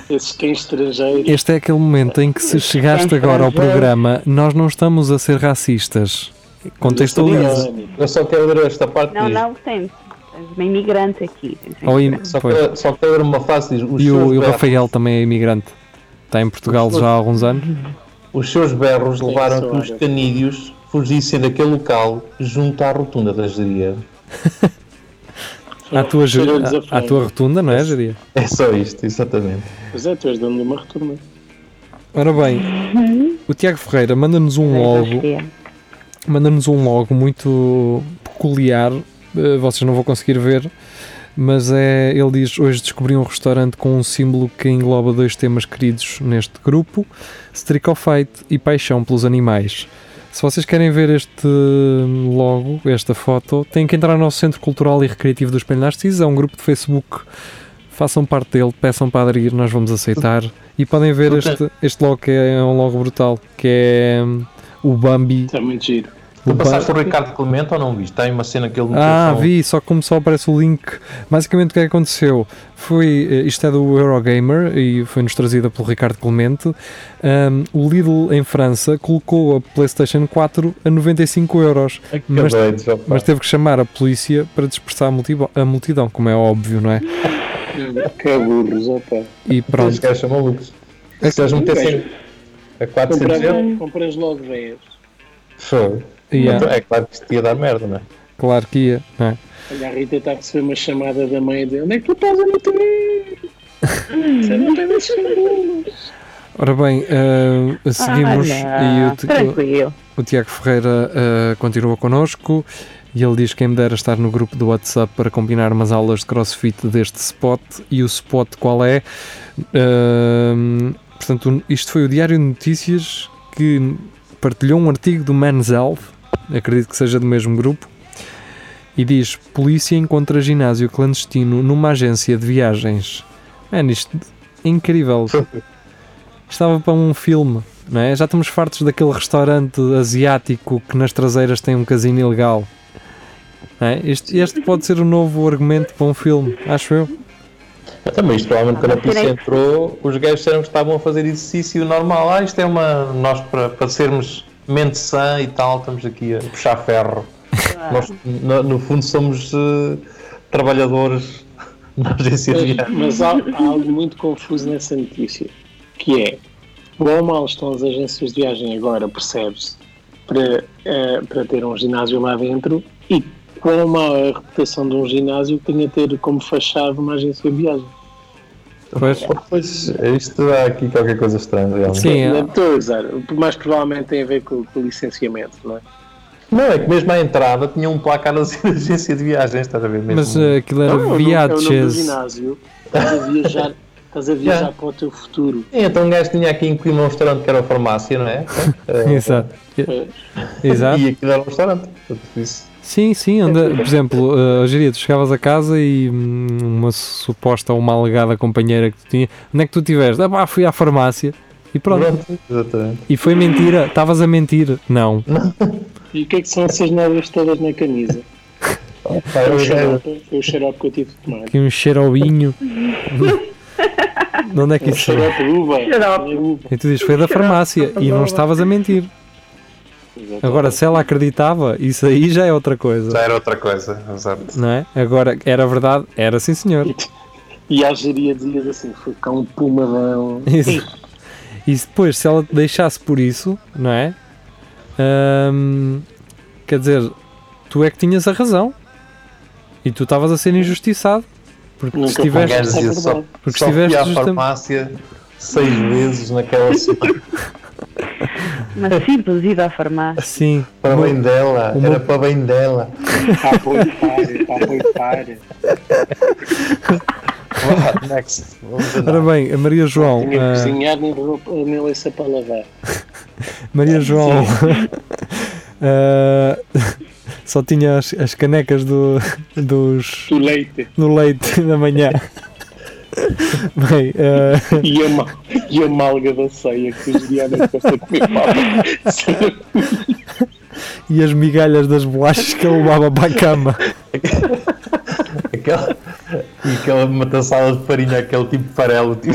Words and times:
Esses 0.09 0.31
cães 0.33 0.59
estrangeiros. 0.59 1.27
Este 1.27 1.53
é 1.53 1.55
aquele 1.55 1.77
momento 1.79 2.21
em 2.21 2.31
que 2.31 2.41
se 2.41 2.59
chegaste 2.59 3.13
agora 3.15 3.43
ao 3.43 3.51
programa, 3.51 4.21
nós 4.25 4.53
não 4.53 4.67
estamos 4.67 5.11
a 5.11 5.17
ser 5.19 5.37
racistas. 5.37 6.31
Contextualiza. 6.79 7.73
Eu 7.97 8.07
só 8.07 8.23
quero 8.25 8.45
ler 8.47 8.65
esta 8.65 8.87
parte 8.87 9.13
Não, 9.13 9.29
não, 9.29 9.53
tem. 9.53 9.89
Tens 10.33 10.51
uma 10.55 10.63
imigrante 10.63 11.23
aqui. 11.23 11.57
Ou 11.83 11.99
im- 11.99 12.05
imigrante. 12.05 12.27
Só 12.29 12.39
quero, 12.41 12.75
só 12.75 12.91
quero 12.93 13.11
ler 13.11 13.21
uma 13.21 13.39
diz, 13.39 13.81
os 13.83 14.01
E 14.01 14.11
o, 14.11 14.33
e 14.33 14.37
o 14.37 14.41
Rafael 14.41 14.87
também 14.87 15.15
é 15.15 15.21
imigrante. 15.21 15.67
Está 16.25 16.41
em 16.41 16.49
Portugal 16.49 16.91
já 16.91 17.05
há 17.07 17.11
alguns 17.11 17.43
anos. 17.43 17.63
Os 18.35 18.51
seus 18.51 18.73
berros 18.73 19.21
levaram 19.21 19.69
que 19.69 19.77
os 19.77 19.89
canídeos 19.99 20.73
fugissem 20.91 21.39
daquele 21.39 21.71
local 21.71 22.23
junto 22.39 22.83
à 22.83 22.91
rotunda 22.91 23.33
da 23.33 23.47
geria. 23.47 23.95
À 25.91 26.03
tua, 26.03 26.25
à, 26.91 26.97
à 26.97 27.01
tua 27.01 27.23
rotunda, 27.25 27.61
não 27.61 27.71
é, 27.71 27.83
Jeria? 27.83 28.15
É 28.33 28.47
só 28.47 28.71
isto, 28.71 29.05
exatamente. 29.05 29.63
Pois 29.91 30.05
é, 30.05 30.15
tu 30.15 30.27
és 30.27 30.39
dono 30.39 30.55
de 30.57 30.61
uma 30.63 30.79
retorna. 30.81 31.13
Ora 32.13 32.33
bem, 32.33 33.37
o 33.47 33.53
Tiago 33.53 33.77
Ferreira 33.77 34.15
manda-nos 34.15 34.57
um 34.57 34.81
logo, 34.81 35.21
manda-nos 36.27 36.67
um 36.67 36.83
logo 36.83 37.13
muito 37.13 38.01
peculiar. 38.23 38.91
eh, 39.37 39.57
Vocês 39.57 39.81
não 39.81 39.93
vão 39.93 40.03
conseguir 40.03 40.39
ver, 40.39 40.71
mas 41.35 41.71
é, 41.71 42.13
ele 42.15 42.31
diz: 42.31 42.57
Hoje 42.57 42.81
descobri 42.81 43.15
um 43.15 43.23
restaurante 43.23 43.77
com 43.77 43.97
um 43.97 44.03
símbolo 44.03 44.49
que 44.57 44.69
engloba 44.69 45.11
dois 45.13 45.35
temas 45.35 45.65
queridos 45.65 46.19
neste 46.21 46.53
grupo: 46.63 47.05
Streak 47.53 47.89
of 47.89 48.01
Fight 48.01 48.29
e 48.49 48.57
paixão 48.57 49.03
pelos 49.03 49.25
animais. 49.25 49.87
Se 50.31 50.41
vocês 50.41 50.65
querem 50.65 50.91
ver 50.91 51.09
este 51.09 51.47
logo, 52.27 52.81
esta 52.83 53.13
foto, 53.13 53.65
têm 53.71 53.87
que 53.87 53.95
entrar 53.95 54.13
no 54.13 54.19
nosso 54.19 54.37
Centro 54.37 54.59
Cultural 54.59 55.01
e 55.01 55.07
Recreativo 55.07 55.49
do 55.49 55.57
Espelho 55.57 55.79
Narciso. 55.79 56.21
É 56.21 56.27
um 56.27 56.35
grupo 56.35 56.57
de 56.57 56.61
Facebook. 56.61 57.21
Façam 57.89 58.25
parte 58.25 58.51
dele, 58.51 58.73
peçam 58.81 59.09
para 59.09 59.29
aderir, 59.29 59.53
nós 59.53 59.71
vamos 59.71 59.91
aceitar. 59.91 60.43
E 60.77 60.85
podem 60.85 61.13
ver 61.13 61.31
este, 61.31 61.71
este 61.81 62.03
logo 62.03 62.17
que 62.17 62.31
é 62.31 62.61
um 62.61 62.75
logo 62.75 62.99
brutal, 62.99 63.39
que 63.55 63.65
é 63.65 64.21
hum, 64.21 64.45
o 64.83 64.97
Bambi. 64.97 65.45
Está 65.45 65.61
muito 65.61 65.85
giro. 65.85 66.09
O 66.45 66.51
Tu 66.51 66.53
Ba- 66.53 66.63
passaste 66.63 66.91
o 66.91 66.93
Ricardo 66.95 67.33
Clemente 67.33 67.73
ou 67.73 67.79
não 67.79 67.95
viste? 67.95 68.13
Tem 68.13 68.31
uma 68.31 68.43
cena 68.43 68.69
que 68.69 68.79
ele 68.79 68.89
meteu 68.89 69.03
Ah, 69.03 69.31
só- 69.33 69.41
vi, 69.41 69.63
só 69.63 69.79
que 69.79 69.87
como 69.87 70.03
só 70.03 70.17
aparece 70.17 70.47
o 70.51 70.59
link. 70.59 70.79
Basicamente 71.29 71.71
o 71.71 71.73
que 71.73 71.79
é 71.79 71.81
que 71.83 71.87
aconteceu? 71.87 72.45
Foi, 72.75 73.27
eh, 73.31 73.41
isto 73.47 73.65
é 73.65 73.71
do 73.71 73.97
Eurogamer 73.97 74.77
e 74.77 75.03
foi-nos 75.05 75.33
trazida 75.33 75.71
pelo 75.71 75.87
Ricardo 75.87 76.17
Clemente. 76.19 76.67
Um, 77.23 77.63
o 77.73 77.89
Lidl 77.89 78.31
em 78.31 78.43
França 78.43 78.95
colocou 78.99 79.57
a 79.57 79.61
PlayStation 79.61 80.27
4 80.27 80.75
a 80.85 80.89
95 80.91 81.61
euros, 81.61 81.99
mas- 82.29 82.53
doido, 82.53 83.01
mas 83.07 83.23
teve 83.23 83.39
que 83.39 83.45
chamar 83.47 83.79
a 83.79 83.85
polícia 83.85 84.45
para 84.53 84.67
dispersar 84.67 85.07
a 85.07 85.11
multi- 85.11 85.35
a 85.55 85.65
multidão, 85.65 86.09
como 86.09 86.29
é 86.29 86.35
óbvio, 86.35 86.79
não 86.79 86.91
é? 86.91 87.01
Que 88.19 88.37
burros, 88.37 88.87
opa. 88.87 89.23
E 89.49 89.59
Os 89.59 89.65
pronto, 89.65 89.99
gajos 90.01 90.19
são 90.19 90.29
malucos. 90.29 90.71
Se 91.21 91.41
eles 91.41 91.51
metessem 91.53 92.05
a 92.79 92.87
400 92.87 93.41
euros, 93.41 93.61
Compras, 93.61 93.77
compras 93.79 94.15
logo 94.15 94.43
veias. 94.43 94.77
foi. 95.57 96.03
Yeah, 96.35 96.75
É 96.75 96.81
claro 96.81 97.07
que 97.07 97.15
isto 97.15 97.33
ia 97.33 97.41
dar 97.41 97.55
merda, 97.55 97.87
não 97.87 97.97
é? 97.97 98.01
claro 98.37 98.67
que 98.67 98.79
ia, 98.79 99.03
não 99.17 99.27
é? 99.27 99.37
Olha, 99.71 99.87
a 99.87 99.91
Rita 99.91 100.15
está 100.17 100.31
a 100.31 100.35
receber 100.35 100.63
uma 100.63 100.75
chamada 100.75 101.25
da 101.27 101.41
mãe 101.41 101.65
dele. 101.65 101.83
Onde 101.83 101.95
é 101.95 101.99
que 101.99 102.05
tu 102.05 102.11
estás 102.11 102.39
a 102.39 102.45
meter? 102.45 103.39
Você 104.41 104.57
não 104.57 104.75
tem 104.75 104.87
cabelos. 104.87 106.11
Ora 106.57 106.73
bem, 106.73 107.05
eh, 107.09 107.91
seguimos 107.91 108.49
Ah, 108.51 109.09
e 109.09 109.11
o, 109.11 109.15
tranquilo. 109.17 109.93
O 110.15 110.23
Tiago 110.23 110.49
Ferreira 110.49 111.11
eh, 111.13 111.55
continua 111.59 111.97
connosco 111.97 112.63
e 113.13 113.23
ele 113.23 113.35
diz 113.35 113.51
que 113.51 113.57
quem 113.59 113.69
me 113.69 113.75
dera 113.75 113.93
estar 113.95 114.17
no 114.17 114.29
grupo 114.31 114.55
do 114.55 114.67
WhatsApp 114.67 115.11
para 115.17 115.29
combinar 115.29 115.73
umas 115.73 115.91
aulas 115.91 116.21
de 116.21 116.27
crossfit 116.27 116.87
deste 116.87 117.17
spot. 117.17 117.61
E 117.91 118.01
o 118.03 118.05
spot 118.05 118.55
qual 118.59 118.85
é? 118.85 119.01
Ahm, 119.73 120.93
portanto, 121.17 121.61
isto 121.67 121.91
foi 121.91 122.05
o 122.05 122.09
Diário 122.09 122.37
de 122.37 122.43
Notícias 122.43 123.29
que 123.55 123.95
partilhou 124.39 124.79
um 124.79 124.89
artigo 124.89 125.23
do 125.23 125.33
Men's 125.33 125.69
Health, 125.69 125.99
acredito 126.53 126.89
que 126.89 126.97
seja 126.97 127.19
do 127.19 127.25
mesmo 127.25 127.55
grupo, 127.55 127.87
e 128.97 129.03
diz: 129.03 129.35
Polícia 129.53 129.95
encontra 129.95 130.41
ginásio 130.41 130.89
clandestino 130.89 131.61
numa 131.61 131.89
agência 131.89 132.37
de 132.37 132.45
viagens. 132.45 133.23
Mano, 133.71 133.91
isto 133.91 134.17
é 134.63 134.69
incrível. 134.69 135.25
Estava 136.49 136.79
para 136.79 136.93
um 136.93 137.13
filme, 137.13 137.63
não 137.89 138.01
é? 138.01 138.15
Já 138.15 138.25
estamos 138.25 138.47
fartos 138.47 138.83
daquele 138.83 139.11
restaurante 139.11 139.81
asiático 139.97 140.81
que 140.87 140.95
nas 140.95 141.11
traseiras 141.11 141.59
tem 141.59 141.75
um 141.75 141.83
casino 141.83 142.19
ilegal. 142.19 142.63
É? 143.81 143.99
este, 144.05 144.37
este 144.37 144.61
pode 144.61 144.85
ser 144.85 144.99
o 144.99 145.05
novo 145.05 145.45
argumento 145.45 145.93
para 145.95 146.07
um 146.07 146.13
filme, 146.13 146.57
acho 146.65 146.93
eu. 146.93 147.09
Também 148.13 148.37
isto, 148.37 148.47
provavelmente, 148.47 148.79
quando 148.79 148.91
a 148.91 148.95
Ah, 148.95 148.97
polícia 149.01 149.29
entrou, 149.29 149.99
os 150.01 150.15
gajos 150.17 150.37
disseram 150.39 150.61
que 150.61 150.67
estavam 150.67 150.95
a 150.95 150.99
fazer 150.99 151.25
exercício 151.25 151.83
normal. 151.83 152.29
Ah, 152.29 152.43
isto 152.43 152.59
é 152.59 152.65
uma. 152.65 153.11
Nós, 153.13 153.41
para, 153.41 153.69
para 153.69 153.89
sermos 153.89 154.45
mente 154.67 154.97
sã 154.97 155.41
e 155.41 155.47
tal, 155.47 155.79
estamos 155.79 156.05
aqui 156.05 156.35
a 156.35 156.39
puxar 156.39 156.77
ferro. 156.77 157.25
Nós, 157.91 158.11
no, 158.25 158.63
no 158.63 158.79
fundo, 158.79 159.03
somos 159.03 159.51
eh, 159.53 159.97
trabalhadores 160.51 161.45
na 161.97 162.11
agência 162.15 162.53
de 162.53 162.59
Mas, 162.59 162.75
viagem. 162.75 162.95
mas 162.95 163.21
há, 163.21 163.31
há 163.31 163.67
algo 163.67 163.91
muito 163.91 164.17
confuso 164.17 164.69
nessa 164.69 164.95
notícia, 164.95 165.47
que 165.97 166.23
é, 166.23 166.37
quão 166.97 167.23
mal 167.23 167.45
estão 167.45 167.73
as 167.73 167.83
agências 167.83 168.33
de 168.33 168.41
viagem 168.41 168.75
agora, 168.75 169.07
percebe-se, 169.07 169.77
para, 170.27 170.63
eh, 170.85 171.21
para 171.29 171.45
ter 171.45 171.63
um 171.63 171.77
ginásio 171.77 172.19
lá 172.19 172.35
dentro 172.35 172.83
e 173.09 173.23
quão 173.61 173.87
mal 173.87 174.15
a 174.15 174.25
reputação 174.27 174.87
de 174.89 174.95
um 174.95 175.07
ginásio 175.07 175.59
que 175.59 175.71
tenha 175.71 175.87
a 175.87 175.89
ter 175.89 176.17
como 176.19 176.41
fachada 176.41 176.99
uma 176.99 177.13
agência 177.13 177.49
de 177.49 177.57
viagem. 177.57 177.85
Pois, 178.97 179.25
Pois, 179.49 179.93
isto 180.15 180.49
há 180.51 180.65
aqui 180.65 180.87
qualquer 180.89 181.17
coisa 181.17 181.37
estranha, 181.37 181.67
realmente. 181.75 181.99
sim, 181.99 182.17
é- 182.19 182.29
Não 182.29 182.45
estou 182.45 182.73
a 182.73 182.77
usar, 182.77 183.03
mas 183.33 183.55
provavelmente 183.55 184.05
tem 184.05 184.23
a 184.23 184.25
ver 184.25 184.41
com, 184.43 184.63
com 184.63 184.79
o 184.79 184.83
licenciamento, 184.83 185.57
não 185.63 185.77
é? 185.77 185.81
Não, 186.51 186.63
é 186.63 186.79
que 186.79 186.89
mesmo 186.89 187.11
à 187.11 187.19
entrada 187.19 187.67
tinha 187.67 187.89
um 187.89 187.97
placar 187.99 188.37
assim 188.37 188.59
de 188.71 188.77
agência 188.77 189.15
de 189.15 189.23
viagens, 189.23 189.61
estás 189.67 189.83
a 189.83 189.87
ver? 189.87 189.99
Mesmo. 189.99 190.15
mas 190.15 190.35
eh, 190.37 190.57
aquilo 190.57 190.83
era 190.83 190.93
Não, 190.93 190.99
é 191.01 191.05
o 191.05 191.09
nome- 191.09 191.33
é 191.33 191.45
o 191.45 191.47
nome 191.47 191.53
do 191.63 191.69
Viajes. 191.69 191.93
ginásio, 191.93 192.57
estás 192.85 193.11
a 193.23 193.27
viajar, 193.27 193.71
estás 194.07 194.29
a 194.29 194.33
viajar 194.35 194.55
Yeah. 194.59 194.71
para 194.77 194.85
o 194.85 194.93
teu 194.93 195.11
futuro. 195.11 195.65
Sim, 195.71 195.83
então 195.83 196.05
um 196.05 196.09
gajo 196.09 196.29
tinha 196.31 196.49
aqui 196.51 196.67
em 196.67 196.77
Coimbra 196.77 197.03
um 197.03 197.07
restaurante 197.07 197.43
que 197.43 197.49
era 197.49 197.59
a 197.59 197.63
farmácia, 197.63 198.17
não 198.17 198.27
é? 198.27 198.45
Eh, 198.87 199.11
Exato. 199.15 199.55
Eh, 199.77 200.07
Exato. 200.63 200.99
E 201.01 201.09
aquilo 201.09 201.31
era 201.31 201.41
um 201.41 201.45
restaurante. 201.45 201.89
Portanto, 202.07 202.27
isso. 202.37 202.63
Sim, 202.85 203.15
sim, 203.15 203.41
anda, 203.41 203.71
por 203.75 203.83
exemplo, 203.83 204.35
uh, 204.35 204.61
hoje 204.61 204.77
em 204.77 204.79
dia 204.81 204.91
tu 204.91 204.99
chegavas 204.99 205.31
a 205.31 205.39
casa 205.39 205.79
e 205.79 206.07
hum, 206.07 206.45
uma 206.61 206.91
suposta 206.91 207.73
ou 207.73 207.79
uma 207.79 207.93
alegada 207.99 208.37
companheira 208.37 208.91
que 208.91 208.97
tu 208.97 209.09
tinha, 209.09 209.27
onde 209.51 209.63
é 209.63 209.65
que 209.65 209.73
tu 209.73 209.79
estiveste? 209.79 210.21
Ah, 210.21 210.29
pá, 210.29 210.45
fui 210.45 210.65
à 210.65 210.71
farmácia 210.71 211.33
e 211.73 211.79
pronto. 211.79 212.05
Pronto, 212.05 212.39
exatamente. 212.47 212.99
E 213.09 213.17
foi 213.17 213.33
mentira, 213.33 213.87
estavas 213.87 214.21
a 214.21 214.27
mentir. 214.27 214.79
Não. 214.87 215.23
E 216.13 216.21
o 216.21 216.25
que 216.27 216.35
é 216.35 216.41
que 216.43 216.47
são 216.47 216.65
essas 216.65 216.91
novas 216.91 217.27
todas 217.29 217.59
na 217.59 217.73
camisa? 217.73 218.21
Pá, 219.03 219.41
Foi 219.41 219.49
eu 219.49 219.55
o 219.55 219.59
xarope, 219.59 220.21
foi 220.29 220.39
o 220.39 220.41
xarope 220.41 220.79
que 220.79 220.87
eu 220.87 220.91
tive 220.91 221.09
de 221.09 221.15
tomar. 221.17 221.43
Aqui 221.43 221.59
um 221.59 221.69
cheirobinho. 221.69 222.53
De 224.53 224.61
onde 224.61 224.75
é 224.75 224.79
que 224.79 224.91
isso 224.91 225.11
é? 225.11 225.15
xarope 225.15 225.43
uva. 225.43 225.79
Xarope. 225.79 226.35
Uva. 226.35 226.59
E 226.71 226.77
tu 226.77 226.87
dizes, 226.87 227.01
foi 227.01 227.17
da 227.17 227.27
farmácia 227.27 227.91
e 227.99 228.09
não 228.09 228.25
estavas 228.25 228.59
a 228.59 228.65
mentir. 228.65 229.03
Exatamente. 230.17 230.45
Agora, 230.45 230.71
se 230.71 230.85
ela 230.85 230.99
acreditava, 230.99 231.75
isso 231.79 232.05
aí 232.05 232.29
já 232.29 232.45
é 232.45 232.53
outra 232.53 232.77
coisa, 232.77 233.11
Já 233.11 233.19
era 233.19 233.33
outra 233.33 233.55
coisa, 233.55 234.01
exato. 234.13 234.41
não 234.59 234.69
é? 234.69 234.85
Agora, 234.95 235.37
era 235.45 235.65
verdade? 235.67 236.05
Era 236.15 236.39
sim, 236.39 236.53
senhor. 236.53 236.87
E 237.67 237.83
a 237.83 237.91
geria 237.95 238.35
dizia 238.35 238.61
assim: 238.69 238.93
foi 238.93 239.15
cá 239.19 239.31
um 239.31 239.43
pumadão. 239.43 240.39
Isso. 240.45 240.85
E 241.65 241.75
se 241.75 241.87
depois, 241.87 242.15
se 242.15 242.27
ela 242.27 242.43
te 242.43 242.53
deixasse 242.53 242.99
por 242.99 243.17
isso, 243.19 243.57
não 243.75 243.89
é? 243.89 244.13
Quer 246.67 246.77
dizer, 246.79 247.11
tu 247.67 247.83
é 247.83 247.89
que 247.89 247.97
tinhas 247.97 248.27
a 248.27 248.31
razão. 248.33 248.71
E 249.83 249.91
tu 249.91 250.03
estavas 250.03 250.31
a 250.31 250.37
ser 250.37 250.53
injustiçado. 250.53 251.23
Porque 251.79 251.97
Nunca 251.97 252.11
se 252.13 252.21
tiveste. 252.21 252.55
gajo 252.55 252.69
Isso 252.69 252.79
é 252.89 252.93
só. 252.93 253.23
Porque 253.43 253.57
só 253.59 253.65
estiveste 253.65 253.97
à 253.97 254.05
farmácia 254.13 254.91
seis 255.39 255.73
vezes 255.73 256.29
naquela 256.29 256.71
semana. 256.75 257.21
Uma 258.75 258.89
simples 259.05 259.43
ida 259.43 259.65
à 259.65 259.69
farmácia. 259.69 260.21
Sim. 260.21 260.65
Para 260.81 260.95
bem 260.97 261.21
dela, 261.21 261.73
o 261.75 261.85
era 261.85 261.99
para 261.99 262.17
bem 262.17 262.45
dela. 262.45 262.89
Para 263.41 263.55
apoiar, 263.55 263.87
para 264.45 264.63
apoiar. 264.63 265.25
Vá, 267.49 268.07
next. 268.07 268.57
Ora 269.07 269.21
bem, 269.21 269.51
a 269.53 269.57
Maria 269.57 269.87
João. 269.87 270.21
Tinha 270.21 270.31
que 270.31 270.37
ah, 270.37 270.51
cozinhar 270.53 270.97
nem 270.97 271.11
roupa, 271.13 271.51
nem 271.51 271.79
louça 271.79 272.11
para 272.11 272.27
lavar. 272.27 272.63
Maria 273.73 273.99
João. 274.01 274.45
ah, 275.81 276.57
só 277.45 277.63
tinha 277.63 277.97
as, 277.97 278.13
as 278.13 278.35
canecas 278.35 278.83
do, 278.83 279.19
dos, 279.55 280.27
Do 280.29 280.37
leite. 280.37 280.87
do 280.97 281.13
leite 281.13 281.61
da 281.61 281.77
manhã. 281.77 282.11
Bem, 283.75 284.13
ah, 284.17 284.59
E 284.83 285.03
a, 285.03 285.09
mal, 285.09 285.27
e 285.69 285.83
a 285.83 285.89
malga 285.89 286.33
da 286.33 286.49
ceia 286.49 286.91
que 286.91 287.11
os 287.11 287.27
Diana 287.27 287.57
de 287.57 287.67
comer 287.67 288.29
malga. 288.29 288.83
e 291.09 291.23
as 291.23 291.33
migalhas 291.33 291.87
das 291.87 292.03
bolachas 292.05 292.53
que 292.53 292.67
ele 292.67 292.77
levava 292.77 293.09
para 293.11 293.27
a 293.27 293.33
cama. 293.33 293.75
Aquela, 295.53 295.97
e 296.65 296.73
aquela 296.73 297.05
matassala 297.05 297.75
de 297.75 297.85
farinha, 297.85 298.19
aquele 298.19 298.45
tipo 298.45 298.63
de 298.63 298.73
farelo. 298.73 299.15
Tipo, 299.15 299.33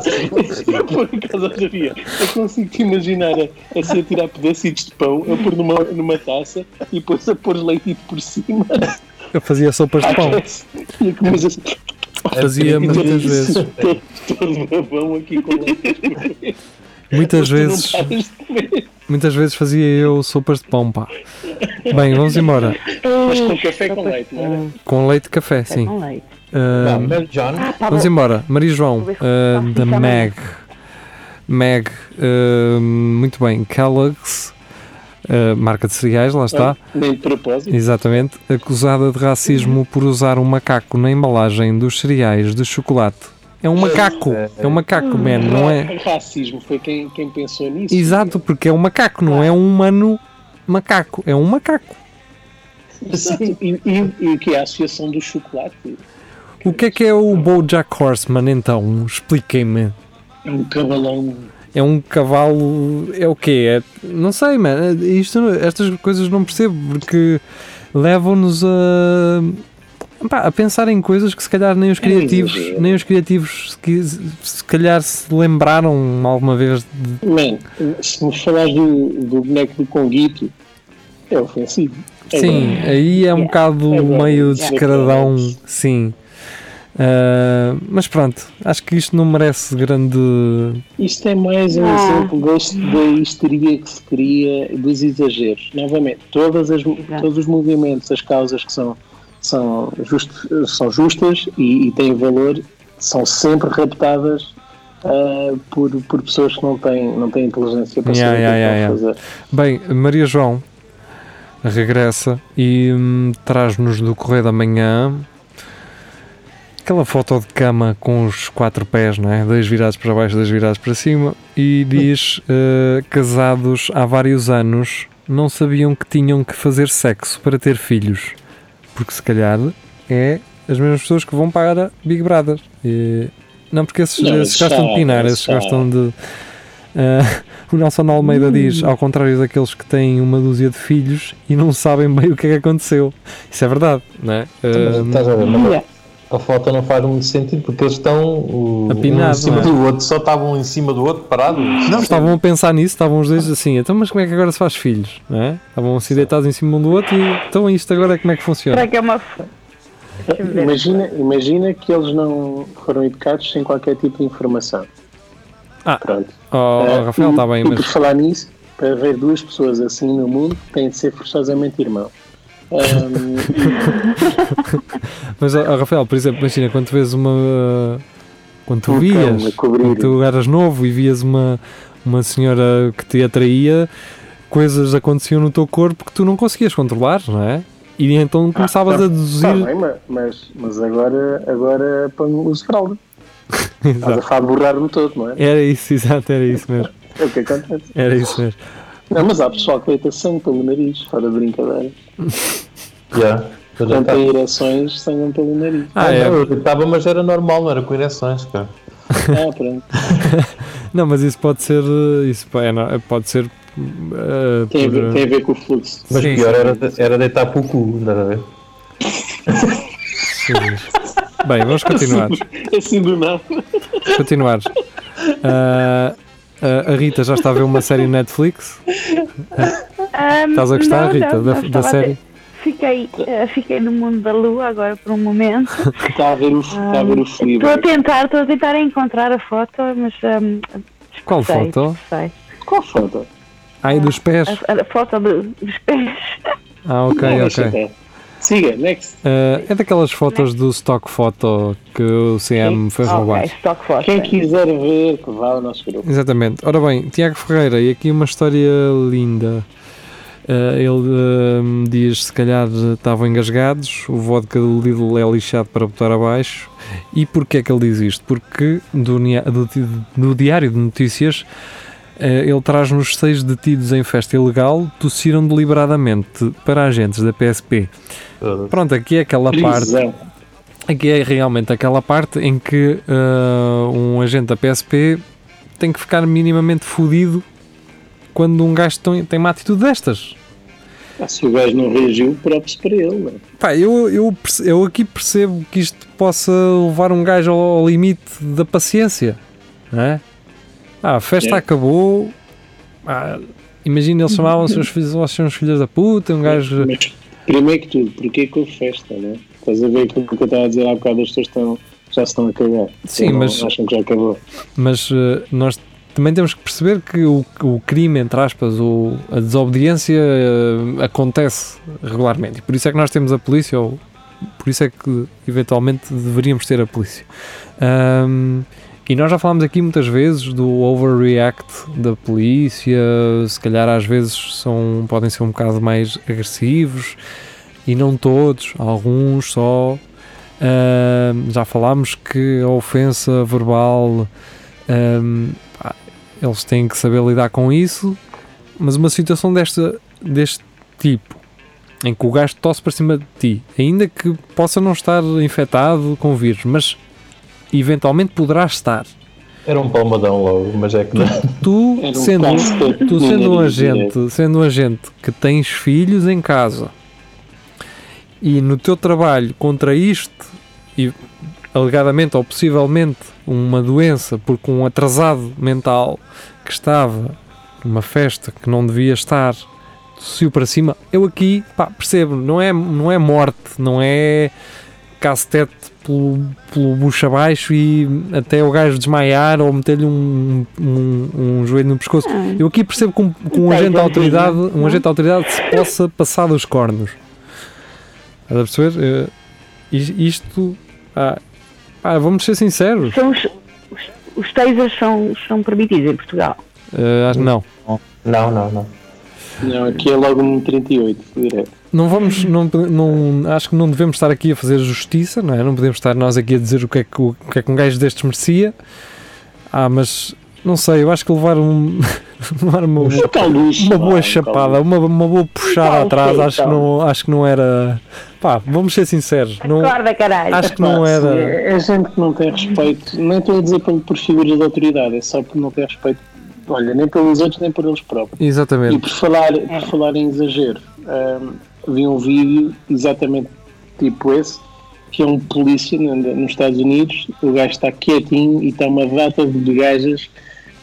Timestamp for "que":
54.38-54.54, 56.72-56.86, 56.90-57.04, 71.34-71.42, 88.84-88.94, 93.78-93.90, 98.64-98.72, 106.54-106.62, 108.52-108.56, 108.70-109.02, 125.94-126.04, 126.44-126.54, 131.24-131.34, 139.74-139.86, 142.36-142.46, 142.50-142.56, 154.26-154.32, 158.36-158.42, 158.88-158.96, 161.74-161.92, 182.96-183.04, 186.04-186.12, 197.30-197.40, 199.80-199.88, 251.94-252.02, 255.16-255.30, 267.62-267.72, 282.58-282.98, 285.90-285.98, 295.70-295.78, 307.82-307.88, 308.48-308.58, 310.26-310.34, 313.86-313.94, 316.54-316.62, 317.00-317.24, 322.92-322.96, 324.90-325.26, 342.14-342.62, 346.88-346.96, 352.14-352.26, 354.08-354.34, 361.04-361.16, 365.22-365.32, 376.64-376.70, 378.52-378.70, 393.12-393.22, 393.32-393.58, 407.38-407.44, 413.70-413.76, 416.88-416.98, 417.04-417.22, 417.52-417.58, 417.62-417.70, 421.24-421.30, 426.56-426.62, 427.24-427.30, 430.74-430.82, 432.10-432.20, 445.10-445.22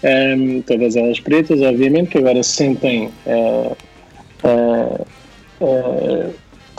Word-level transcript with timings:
hum, 0.04 0.63
todas 0.65 0.95
elas 0.95 1.19
pretas, 1.19 1.62
obviamente, 1.62 2.10
que 2.10 2.17
agora 2.17 2.41
se 2.41 2.54
sentem 2.54 3.12
ah, 3.28 3.71
ah, 4.45 5.02
ah, 5.62 6.30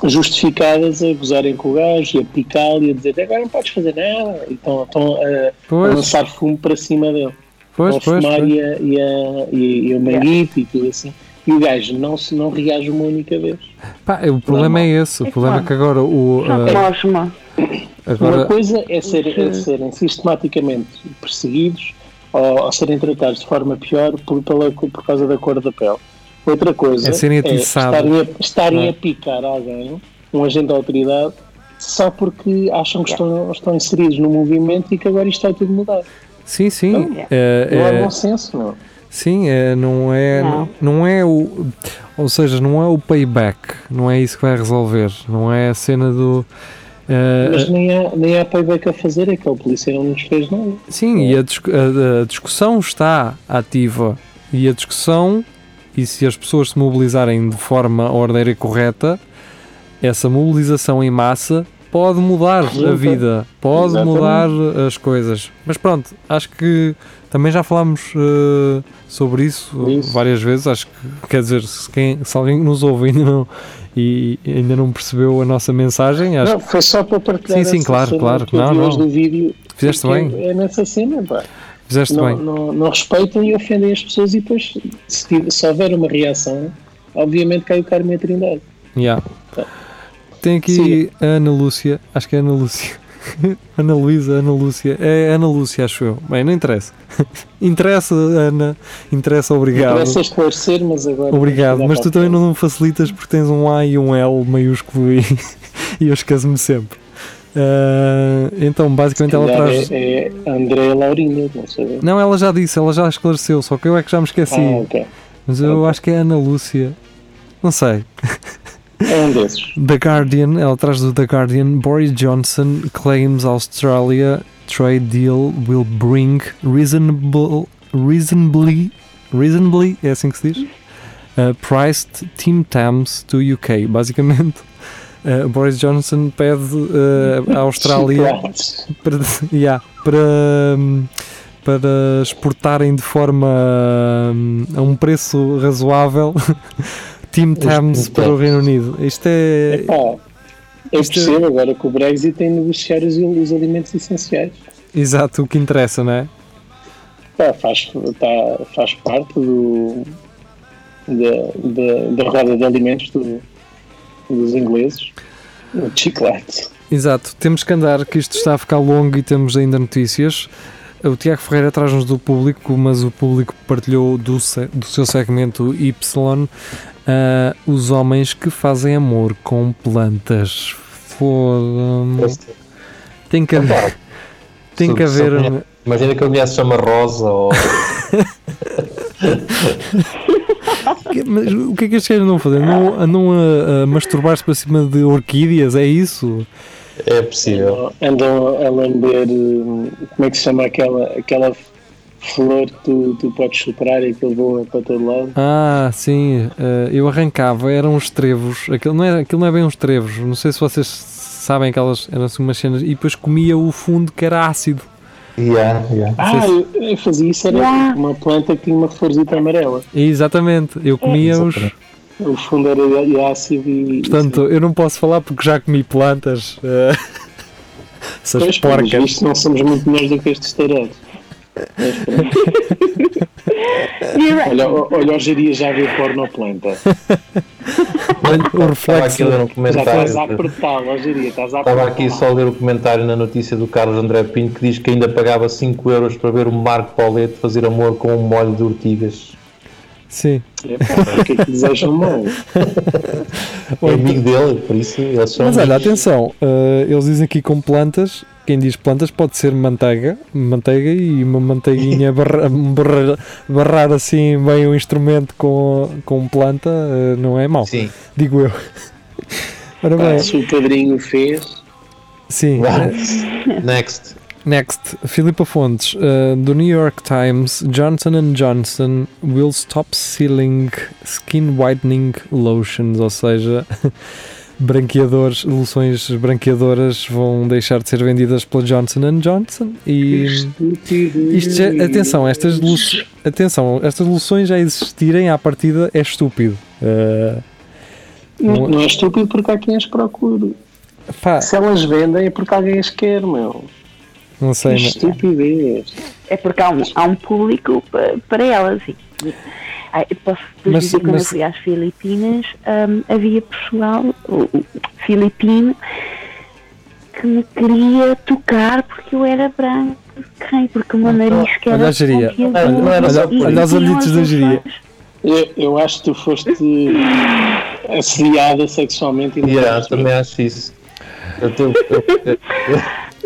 justificadas 0.09 1.03
a 1.03 1.12
gozarem 1.12 1.57
com 1.57 1.71
o 1.71 1.75
gajo 1.75 2.19
e 2.19 2.21
a 2.21 2.25
picá-lo 2.25 2.85
e 2.85 2.91
a 2.91 2.95
dizer 2.95 3.21
agora 3.21 3.41
não 3.41 3.49
podes 3.49 3.71
fazer 3.71 3.95
nada, 3.95 4.45
e 4.49 4.55
estão, 4.55 4.83
estão 4.83 5.17
a, 5.23 5.75
a 5.75 5.95
lançar 5.95 6.27
fumo 6.27 6.59
para 6.59 6.77
cima 6.77 7.12
dele 7.12 7.33
pois, 7.77 7.99
pois. 7.99 8.25
fumar 8.25 8.38
pois. 8.38 8.53
E, 8.53 8.61
a, 8.61 8.79
e, 8.79 9.01
a, 9.01 9.47
e, 9.53 9.88
e 9.88 9.95
o 9.95 10.01
manguito 10.01 10.61
e 10.61 10.65
tudo 10.65 10.88
assim. 10.88 11.12
E 11.47 11.53
o 11.53 11.59
gajo 11.59 11.99
não, 11.99 12.17
se, 12.17 12.35
não 12.35 12.51
reage 12.51 12.88
uma 12.88 13.05
única 13.05 13.37
vez. 13.38 13.59
Pá, 14.05 14.21
o 14.27 14.41
problema 14.41 14.81
é 14.81 14.87
esse. 14.87 15.25
O 15.25 15.27
É 15.27 15.31
problema 15.31 15.57
é 15.57 15.61
claro. 15.61 15.67
que 15.67 15.73
agora 15.73 16.03
o. 16.03 16.45
Não 16.47 16.65
tem 16.65 16.77
osma. 16.77 17.35
Uma 17.59 18.15
agora, 18.15 18.45
coisa 18.47 18.85
é, 18.88 19.01
ser, 19.01 19.27
é 19.38 19.53
serem 19.53 19.91
sistematicamente 19.91 20.88
perseguidos 21.21 21.95
ou, 22.33 22.62
ou 22.62 22.73
serem 22.73 22.99
tratados 22.99 23.41
de 23.41 23.47
forma 23.47 23.77
pior 23.77 24.12
por, 24.21 24.43
pela, 24.43 24.71
por 24.71 25.05
causa 25.05 25.27
da 25.27 25.37
cor 25.37 25.61
da 25.61 25.73
pele. 25.73 25.99
Outra 26.45 26.75
coisa 26.75 27.09
É 27.11 27.13
serem 27.13 27.39
atiçados. 27.39 27.99
estarem, 27.99 28.21
a, 28.21 28.27
estarem 28.41 28.87
é? 28.87 28.91
a 28.91 28.93
picar 28.93 29.45
alguém, 29.45 30.01
um 30.33 30.45
agente 30.45 30.67
da 30.67 30.75
autoridade, 30.75 31.35
só 31.79 32.11
porque 32.11 32.69
acham 32.73 33.05
que 33.05 33.11
estão, 33.11 33.51
estão 33.53 33.75
inseridos 33.77 34.19
no 34.19 34.29
movimento 34.31 34.93
e 34.93 34.99
que 34.99 35.07
agora 35.09 35.29
isto 35.29 35.47
está 35.47 35.57
tudo 35.57 35.73
mudado. 35.73 36.05
sim, 36.45 36.69
sim. 36.71 36.93
Não. 36.93 37.17
é- 37.31 37.69
Não 37.71 37.87
é 37.87 37.95
é- 37.99 38.03
bom 38.03 38.11
senso, 38.11 38.57
não. 38.57 38.75
Sim, 39.09 39.49
é, 39.49 39.75
não 39.77 40.13
é. 40.15 40.43
Não. 40.43 40.69
Não. 40.81 41.07
é 41.07 41.23
o. 41.25 41.67
Ou 42.17 42.29
seja, 42.31 42.61
não 42.63 42.81
é 42.83 42.87
o 42.87 42.97
payback. 42.99 43.59
Não 43.91 44.11
é 44.11 44.19
isso 44.19 44.37
que 44.37 44.43
vai 44.43 44.57
resolver. 44.57 45.13
Não 45.29 45.53
é 45.53 45.69
a 45.69 45.75
cena 45.75 46.11
do. 46.11 46.47
eh, 47.09 47.49
Mas 47.53 47.69
nem 47.69 47.95
há, 47.95 48.11
nem 48.17 48.39
há 48.41 48.45
payback 48.47 48.89
a 48.89 48.93
fazer, 48.95 49.29
é 49.29 49.37
que 49.37 49.47
o 49.47 49.55
polícia 49.55 49.93
não 49.93 50.05
nos 50.05 50.23
fez 50.23 50.49
nada. 50.51 50.73
Sim, 50.89 51.27
e 51.29 51.37
a, 51.37 51.41
a- 51.41 52.23
a 52.23 52.25
discussão 52.25 52.79
está 52.79 53.35
ativa. 53.47 54.19
E 54.51 54.67
a 54.67 54.73
discussão, 54.73 55.45
e 55.97 56.07
se 56.07 56.27
as 56.27 56.37
pessoas 56.37 56.71
se 56.71 56.79
mobilizarem 56.79 57.49
de 57.49 57.57
forma 57.57 58.11
ordeira 58.11 58.51
e 58.51 58.55
correta, 58.55 59.19
essa 60.03 60.29
mobilização 60.29 61.03
em 61.03 61.11
massa 61.11 61.67
pode 61.91 62.19
mudar 62.19 62.65
a 62.65 62.95
vida, 62.95 63.47
pode 63.61 63.93
Exatamente. 63.93 64.17
mudar 64.17 64.49
as 64.87 64.97
coisas. 64.97 65.53
Mas 65.67 65.77
pronto, 65.77 66.11
acho 66.27 66.49
que 66.49 66.95
também 67.31 67.53
já 67.53 67.63
falámos 67.63 68.13
eh, 68.17 68.83
sobre 69.07 69.45
isso, 69.45 69.89
Isso. 69.91 70.11
várias 70.13 70.43
vezes. 70.43 70.67
Acho 70.67 70.87
que, 70.87 71.27
quer 71.29 71.41
dizer, 71.43 71.63
se, 71.63 71.91
quem, 71.91 72.19
se 72.25 72.35
alguém 72.35 72.59
nos 72.63 72.83
ouve 72.83 73.09
ainda 73.09 73.25
não, 73.25 73.47
e 73.95 74.39
ainda 74.47 74.75
não 74.75 74.91
percebeu 74.91 75.43
a 75.43 75.45
nossa 75.45 75.71
mensagem, 75.71 76.39
acho 76.39 76.53
Não, 76.55 76.61
foi 76.61 76.81
só 76.81 77.05
para 77.05 77.21
partilhar 77.21 77.63
Sim, 77.63 77.79
sim, 77.79 77.83
claro, 77.85 78.19
claro. 78.19 78.47
Não, 78.53 78.73
não. 78.73 78.89
do 78.89 79.09
vídeo. 79.09 79.55
fizeste 79.77 80.07
bem, 80.07 80.33
É 80.47 80.55
nessa 80.55 80.87
cena, 80.87 81.23
pá. 81.23 81.45
Fizeste 81.88 82.14
Não, 82.14 82.25
bem. 82.27 82.37
não, 82.37 82.73
não 82.73 82.88
respeitam 82.88 83.42
e 83.45 83.55
ofendem 83.55 83.92
as 83.92 84.03
pessoas 84.03 84.35
e 84.35 84.40
depois, 84.40 84.75
se, 85.09 85.27
tiver- 85.29 85.51
se 85.51 85.66
houver 85.66 85.95
uma 85.95 86.09
reação, 86.09 86.73
obviamente 87.14 87.64
cai 87.64 87.81
o 87.81 87.85
Carme 87.85 88.12
e 88.12 88.14
a 88.16 88.18
Trindade. 88.18 88.61
Yeah. 88.97 89.23
Tem 90.40 90.57
aqui 90.59 90.73
Siga. 90.75 91.11
a 91.21 91.25
Ana 91.25 91.51
Lúcia, 91.51 92.01
acho 92.14 92.29
que 92.29 92.37
é 92.37 92.40
Ana 92.40 92.53
Lúcia. 92.53 92.90
Ana 93.79 93.95
Luísa, 93.95 94.33
Ana 94.33 94.51
Lúcia. 94.51 94.97
É 95.01 95.33
Ana 95.33 95.47
Lúcia, 95.47 95.85
acho 95.85 96.03
eu. 96.05 96.18
Bem, 96.29 96.42
não 96.42 96.53
interessa. 96.53 96.92
interessa, 97.62 98.14
Ana. 98.14 98.77
Interessa, 99.12 99.55
obrigado. 99.55 99.95
Parece 99.95 100.21
esclarecer, 100.21 100.85
mas 100.85 101.07
agora. 101.07 101.35
Obrigado, 101.35 101.85
mas 101.87 102.01
tu 102.01 102.11
também 102.11 102.29
não 102.29 102.49
me 102.49 102.55
facilitas 102.57 103.12
porque 103.12 103.29
tens 103.37 103.49
um 103.49 103.71
A 103.73 103.87
e 103.87 103.97
um 103.97 104.12
L 104.14 104.45
maiúsculo 104.45 105.13
e, 105.13 105.21
e 106.00 106.09
eu 106.09 106.15
esqueço-me 106.15 106.59
sempre. 106.59 106.98
Ah, 107.57 108.50
então, 108.61 108.94
basicamente, 108.94 109.35
ela 109.35 109.46
traz. 109.46 109.90
É, 109.90 110.33
é 110.44 110.50
Andréa 110.50 110.94
Laurinda, 110.94 111.50
não 111.55 111.67
sei. 111.67 111.98
Não, 112.03 112.19
ela 112.19 112.37
já 112.38 112.53
disse, 112.53 112.79
ela 112.79 112.92
já 112.92 113.09
esclareceu, 113.09 113.63
só 113.63 113.77
que 113.77 113.88
eu 113.88 113.96
é 113.96 114.03
que 114.03 114.11
já 114.11 114.19
me 114.19 114.27
esqueci. 114.27 114.61
Ah, 114.61 114.81
ok. 114.83 115.07
Mas 115.46 115.61
eu 115.61 115.81
ok. 115.81 115.90
acho 115.90 116.03
que 116.03 116.11
é 116.11 116.17
Ana 116.17 116.37
Lúcia. 116.37 116.92
Não 117.63 117.71
sei. 117.71 118.05
É 119.00 119.17
um 119.21 119.33
desses. 119.33 119.63
The 119.75 119.94
Guardian, 119.96 120.61
ela 120.61 120.77
traz 120.77 121.00
do 121.00 121.13
The 121.13 121.25
Guardian, 121.25 121.79
Boris 121.79 122.13
Johnson 122.13 122.83
claims 122.92 123.44
Australia 123.44 124.42
trade 124.67 125.07
deal 125.07 125.53
will 125.69 125.85
bring 125.85 126.40
reasonable, 126.63 127.69
reasonably, 127.92 128.90
reasonably, 129.33 129.98
é 130.03 130.11
assim 130.11 130.31
que 130.31 130.38
se 130.38 130.53
diz? 130.53 130.67
uh, 131.37 131.55
priced 131.55 132.29
Tim 132.37 132.65
Tams 132.65 133.23
to 133.25 133.38
UK. 133.38 133.87
Basicamente, 133.88 134.63
uh, 135.25 135.48
Boris 135.48 135.79
Johnson 135.79 136.31
pede 136.31 136.62
uh, 136.75 137.56
à 137.56 137.60
Austrália 137.60 138.40
para, 139.02 139.18
yeah, 139.52 139.83
para, 140.04 140.18
hum, 140.79 141.04
para 141.64 141.88
exportarem 142.23 142.94
de 142.94 143.02
forma 143.02 143.48
hum, 144.35 144.64
a 144.77 144.81
um 144.83 144.94
preço 144.96 145.58
razoável 145.58 146.35
Tim 147.33 147.54
Tams 147.54 148.08
para 148.08 148.29
o. 148.31 148.37
Reino 148.37 148.58
Unido. 148.58 148.96
Isto 149.00 149.27
é. 149.27 149.75
Epá, 149.81 149.94
eu 150.92 151.00
Isto- 151.00 151.14
percebo 151.14 151.46
agora 151.46 151.75
que 151.75 151.87
o 151.87 151.90
Brexit 151.90 152.33
tem 152.37 152.52
de 152.52 152.60
negociar 152.60 153.02
os, 153.02 153.16
os 153.16 153.52
alimentos 153.52 153.94
essenciais. 153.94 154.52
Exato 154.94 155.42
o 155.42 155.46
que 155.46 155.56
interessa, 155.56 156.04
não 156.04 156.12
é? 156.12 156.29
Pá, 157.38 157.54
faz, 157.54 157.90
tá, 158.20 158.64
faz 158.75 158.92
parte 158.96 159.33
do, 159.35 160.02
da, 161.08 161.31
da, 161.64 162.10
da 162.25 162.31
roda 162.31 162.56
de 162.58 162.64
alimentos 162.64 163.08
do- 163.08 163.40
dos 164.35 164.55
ingleses. 164.55 165.11
Chiclete. 165.95 166.69
Exato, 166.91 167.35
temos 167.39 167.65
que 167.65 167.73
andar, 167.73 168.05
que 168.05 168.19
isto 168.19 168.37
está 168.37 168.55
a 168.55 168.59
ficar 168.59 168.79
longo 168.79 169.17
e 169.17 169.23
temos 169.23 169.57
ainda 169.57 169.79
notícias. 169.79 170.49
O 171.03 171.17
Tiago 171.17 171.41
Ferreira 171.41 171.73
traz-nos 171.73 172.05
do 172.05 172.19
público, 172.19 172.77
mas 172.77 173.03
o 173.03 173.11
público 173.11 173.55
partilhou 173.67 174.19
do, 174.19 174.39
se- 174.39 174.69
do 174.73 174.87
seu 174.87 175.07
segmento 175.07 175.75
Y 175.75 175.95
ah, 177.07 177.55
os 177.67 177.91
homens 177.91 178.35
que 178.35 178.51
fazem 178.51 178.95
amor 178.95 179.35
com 179.43 179.73
plantas. 179.83 180.75
Foda-me. 181.19 182.37
Tem 183.29 183.45
que 183.47 183.57
haver. 183.57 183.97
Tem 184.77 184.95
que 184.95 185.03
haver. 185.03 185.65
Imagina 185.85 186.15
que 186.15 186.23
a 186.23 186.29
mulher 186.29 186.47
se 186.47 186.55
chama 186.57 186.77
Rosa 186.77 187.29
ou. 187.31 187.51
Que- 191.13 191.25
Mas 191.25 191.52
o 191.52 191.75
que 191.75 191.85
é 191.85 191.88
que 191.88 191.96
estes 191.96 192.08
gajos 192.08 192.25
andam 192.25 192.37
a 192.37 192.38
fazer? 192.38 192.63
Andam, 192.63 193.00
andam 193.00 193.33
a, 193.33 193.83
a 193.83 193.87
masturbar-se 193.87 194.44
para 194.44 194.54
cima 194.54 194.85
de 194.85 195.02
orquídeas? 195.04 195.75
É 195.75 195.85
isso? 195.85 196.46
É 197.06 197.23
possível. 197.23 197.92
Andam 198.02 198.48
a 198.65 198.69
lamber, 198.71 199.27
hum, 199.29 199.90
como 200.17 200.27
é 200.27 200.31
que 200.31 200.37
se 200.37 200.44
chama 200.44 200.65
aquela, 200.67 201.04
aquela 201.19 201.52
flor 202.21 202.67
que 202.67 202.85
tu, 202.85 203.17
tu 203.19 203.31
podes 203.33 203.58
soprar 203.60 204.02
e 204.02 204.10
aquilo 204.10 204.35
voa 204.35 204.65
para 204.65 204.83
todo 204.83 205.04
lado? 205.04 205.33
Ah, 205.37 205.90
sim. 205.92 206.48
ah, 206.58 206.88
eu 206.92 207.08
arrancava, 207.08 207.73
eram 207.73 207.94
uns 207.96 208.10
trevos. 208.10 208.67
Aquilo 208.71 208.94
não, 208.94 209.04
é, 209.04 209.21
aquilo 209.21 209.40
não 209.40 209.46
é 209.48 209.52
bem 209.52 209.65
uns 209.65 209.75
trevos. 209.77 210.19
Não 210.19 210.35
sei 210.35 210.52
se 210.52 210.60
vocês 210.60 210.87
sabem 210.87 211.71
aquelas. 211.71 212.08
Eram 212.13 212.25
assim 212.25 212.42
umas 212.42 212.58
cenas. 212.58 212.83
E 212.83 212.87
depois 212.88 213.15
comia 213.15 213.56
o 213.58 213.73
fundo 213.73 214.13
que 214.13 214.25
era 214.25 214.46
ácido. 214.46 214.83
Yeah, 215.39 215.85
yeah. 215.93 216.15
Ah, 216.19 216.47
eu, 216.47 216.67
eu 216.75 216.97
fazia 216.97 217.31
isso, 217.31 217.49
era 217.49 217.59
Yeah. 217.59 217.95
uma 217.97 218.15
planta 218.15 218.55
que 218.57 218.65
tinha 218.65 218.77
uma 218.77 218.89
florzita 218.89 219.37
amarela. 219.39 219.83
Exatamente. 219.95 220.79
Eu 220.85 220.99
comia 220.99 221.33
os. 221.43 221.57
Exatamente. 221.57 221.75
O 222.21 222.37
fundo 222.37 222.69
era 222.69 223.07
de 223.07 223.21
ácido 223.21 223.69
e. 223.69 224.01
Portanto, 224.03 224.43
eu 224.43 224.61
não 224.61 224.73
posso 224.73 224.99
falar 224.99 225.21
porque 225.23 225.43
já 225.45 225.59
comi 225.59 225.83
plantas. 225.83 226.59
ah, 226.63 226.97
essas 228.23 228.43
Pois, 228.43 228.59
porcas. 228.59 228.91
vistos, 228.91 229.23
não 229.23 229.35
somos 229.35 229.63
muito 229.63 229.89
melhores 229.89 230.11
do 230.11 230.19
que 230.21 230.31
estes 230.31 230.53
tarados. 230.53 230.91
Olha, 234.51 234.69
o- 234.69 234.89
olha, 234.93 235.15
hoje 235.17 235.31
iria 235.33 235.53
já 235.55 235.73
ver 235.73 235.95
pornoplanta. 235.97 236.69
Olha, 236.69 236.77
o 238.55 238.73
Estava 238.73 239.05
aqui 239.07 239.23
reflexo. 239.23 239.25
a 239.25 239.29
ler 239.29 239.41
um 239.41 239.73
Já 239.73 239.81
estás 239.81 240.17
a 240.17 240.23
apertar, 240.25 240.83
estás 241.27 241.55
a 241.55 241.59
Estava 241.61 241.83
apertar. 241.83 241.93
aqui 241.93 242.11
só 242.11 242.29
a 242.29 242.33
ler 242.33 242.47
o 242.47 242.53
comentário 242.55 243.05
na 243.05 243.17
notícia 243.17 243.57
do 243.57 243.67
Carlos 243.67 243.97
André 244.03 244.23
Pinto 244.25 244.55
que 244.61 244.67
diz 244.69 244.79
que 244.79 244.91
ainda 244.91 245.09
pagava 245.09 245.49
5 245.49 245.91
euros 245.91 246.17
para 246.17 246.31
ver 246.31 246.47
o 246.47 246.53
Marco 246.53 246.95
Paulete 246.95 247.35
fazer 247.39 247.65
amor 247.67 247.97
com 247.97 248.15
um 248.15 248.23
molho 248.23 248.55
de 248.55 248.63
ortigas. 248.63 249.33
Sim. 250.13 250.42
Epá, 250.63 251.21
o 251.21 251.25
que 251.25 251.33
é 251.33 251.37
que 251.37 251.50
desejam 251.50 251.90
mal? 251.92 252.23
É 253.83 253.94
amigo 253.94 254.21
dele, 254.21 254.60
por 254.67 254.77
isso 254.77 255.00
eles 255.00 255.31
são. 255.31 255.46
Mas 255.46 255.56
olha, 255.56 255.77
atenção. 255.77 256.33
ah, 256.42 256.85
eles 256.87 257.06
dizem 257.06 257.25
aqui 257.25 257.40
com 257.40 257.58
plantas. 257.63 258.23
Quem 258.46 258.58
diz 258.58 258.77
plantas 258.77 259.10
pode 259.10 259.37
ser 259.38 259.52
manteiga, 259.52 260.19
manteiga 260.35 260.90
e 260.90 261.25
uma 261.25 261.40
manteiguinha 261.40 262.13
barra- 262.13 262.48
barrar, 262.50 263.19
barrar 263.48 263.92
assim 263.92 264.37
bem 264.44 264.67
o 264.67 264.75
instrumento 264.75 265.35
com, 265.38 265.88
com 266.04 266.29
planta 266.29 266.69
ah, 266.69 267.17
não 267.17 267.40
é 267.40 267.48
mau, 267.48 267.65
Sim. 267.67 267.88
digo 268.15 268.40
eu. 268.40 268.50
Ora 269.83 269.96
Pá, 269.96 270.10
bem, 270.10 270.19
se 270.19 270.37
o 270.37 270.46
padrinho 270.46 270.98
fez, 270.98 271.42
sim. 272.29 272.60
Next. 273.65 274.17
Next, 274.45 274.97
Filipa 275.07 275.45
Fontes, 275.45 275.95
uh, 275.95 276.37
do 276.37 276.55
New 276.55 276.67
York 276.67 277.03
Times, 277.03 277.63
Johnson 277.69 278.33
Johnson 278.33 279.07
will 279.23 279.51
stop 279.51 279.95
selling 279.97 280.71
skin 281.05 281.57
whitening 281.57 282.13
lotions, 282.33 282.99
ou 282.99 283.09
seja, 283.09 283.65
branqueadores, 284.59 285.45
loções 285.45 286.11
branqueadoras 286.11 287.07
vão 287.09 287.47
deixar 287.47 287.83
de 287.83 287.88
ser 287.88 288.03
vendidas 288.03 288.45
pela 288.45 288.63
Johnson 288.65 289.21
Johnson 289.21 289.73
e 289.87 290.25
isto 291.33 291.51
já, 291.51 291.69
atenção, 291.85 292.27
estas 292.27 292.59
loções, 292.61 293.07
atenção, 293.25 293.81
estas 293.83 294.07
loções 294.07 294.49
já 294.49 294.59
existirem 294.59 295.31
à 295.31 295.38
partida 295.38 295.90
é 295.95 296.01
estúpido. 296.01 296.59
Uh, 296.81 297.43
Não, 298.40 298.69
não 298.69 298.81
é 298.81 298.87
estúpido 298.87 299.27
porque 299.29 299.51
há 299.53 299.59
quem 299.59 299.77
as 299.77 299.87
procure. 299.87 300.55
pá, 301.21 301.40
Se 301.40 301.55
elas 301.57 301.85
vendem 301.85 302.27
é 302.27 302.31
porque 302.31 302.53
alguém 302.55 302.79
as 302.81 302.90
quer, 302.90 303.23
meu. 303.23 303.65
Não 304.43 304.51
Que 304.51 304.57
sei, 304.57 304.73
mas, 304.73 304.83
estupidez. 304.83 305.93
É 306.29 306.37
porque 306.37 306.63
há 306.63 306.71
um, 306.71 306.83
há 306.95 307.05
um 307.05 307.15
público 307.15 307.83
pa- 307.90 308.15
para 308.29 308.45
elas. 308.45 308.83
E, 308.88 308.97
ah, 309.93 310.05
posso 310.25 310.40
Mas- 310.65 310.85
dizer 310.85 311.01
quando 311.01 311.13
mas- 311.13 311.23
eu 311.25 311.29
fui 311.29 311.43
às 311.43 311.57
Filipinas, 311.59 312.47
hum, 312.88 313.03
havia 313.09 313.43
pessoal 313.43 314.05
o, 314.29 314.35
o 314.35 314.65
filipino 315.07 315.77
que 317.21 317.27
me 317.27 317.43
queria 317.55 318.17
tocar 318.17 318.83
porque 318.83 319.15
eu 319.15 319.25
era 319.25 319.53
branco. 319.57 319.97
Quem? 320.49 320.67
Porque 320.69 320.97
o 320.97 320.99
meu 320.99 321.13
nariz 321.13 321.57
que 321.59 321.69
era 321.69 321.79
Olha 321.79 321.88
a 321.88 321.93
geria. 321.93 322.35
olha 322.38 323.07
os 323.65 323.71
tinham 323.71 323.83
olhitos 323.93 324.13
da 324.13 324.25
geria. 324.25 324.63
Eu, 325.25 325.53
eu 325.57 325.79
acho 325.79 325.99
que 325.99 326.05
tu 326.05 326.15
foste 326.15 326.51
assediada 327.99 328.67
sexualmente 328.67 329.38
e 329.38 329.43
não 329.43 329.49
Yeah, 329.49 329.87
também 329.87 330.13
acho 330.13 330.43
isso. 330.43 330.75
Eu 331.40 331.51
tenho, 331.55 331.73
eu, 331.90 332.05
eu, 332.25 332.38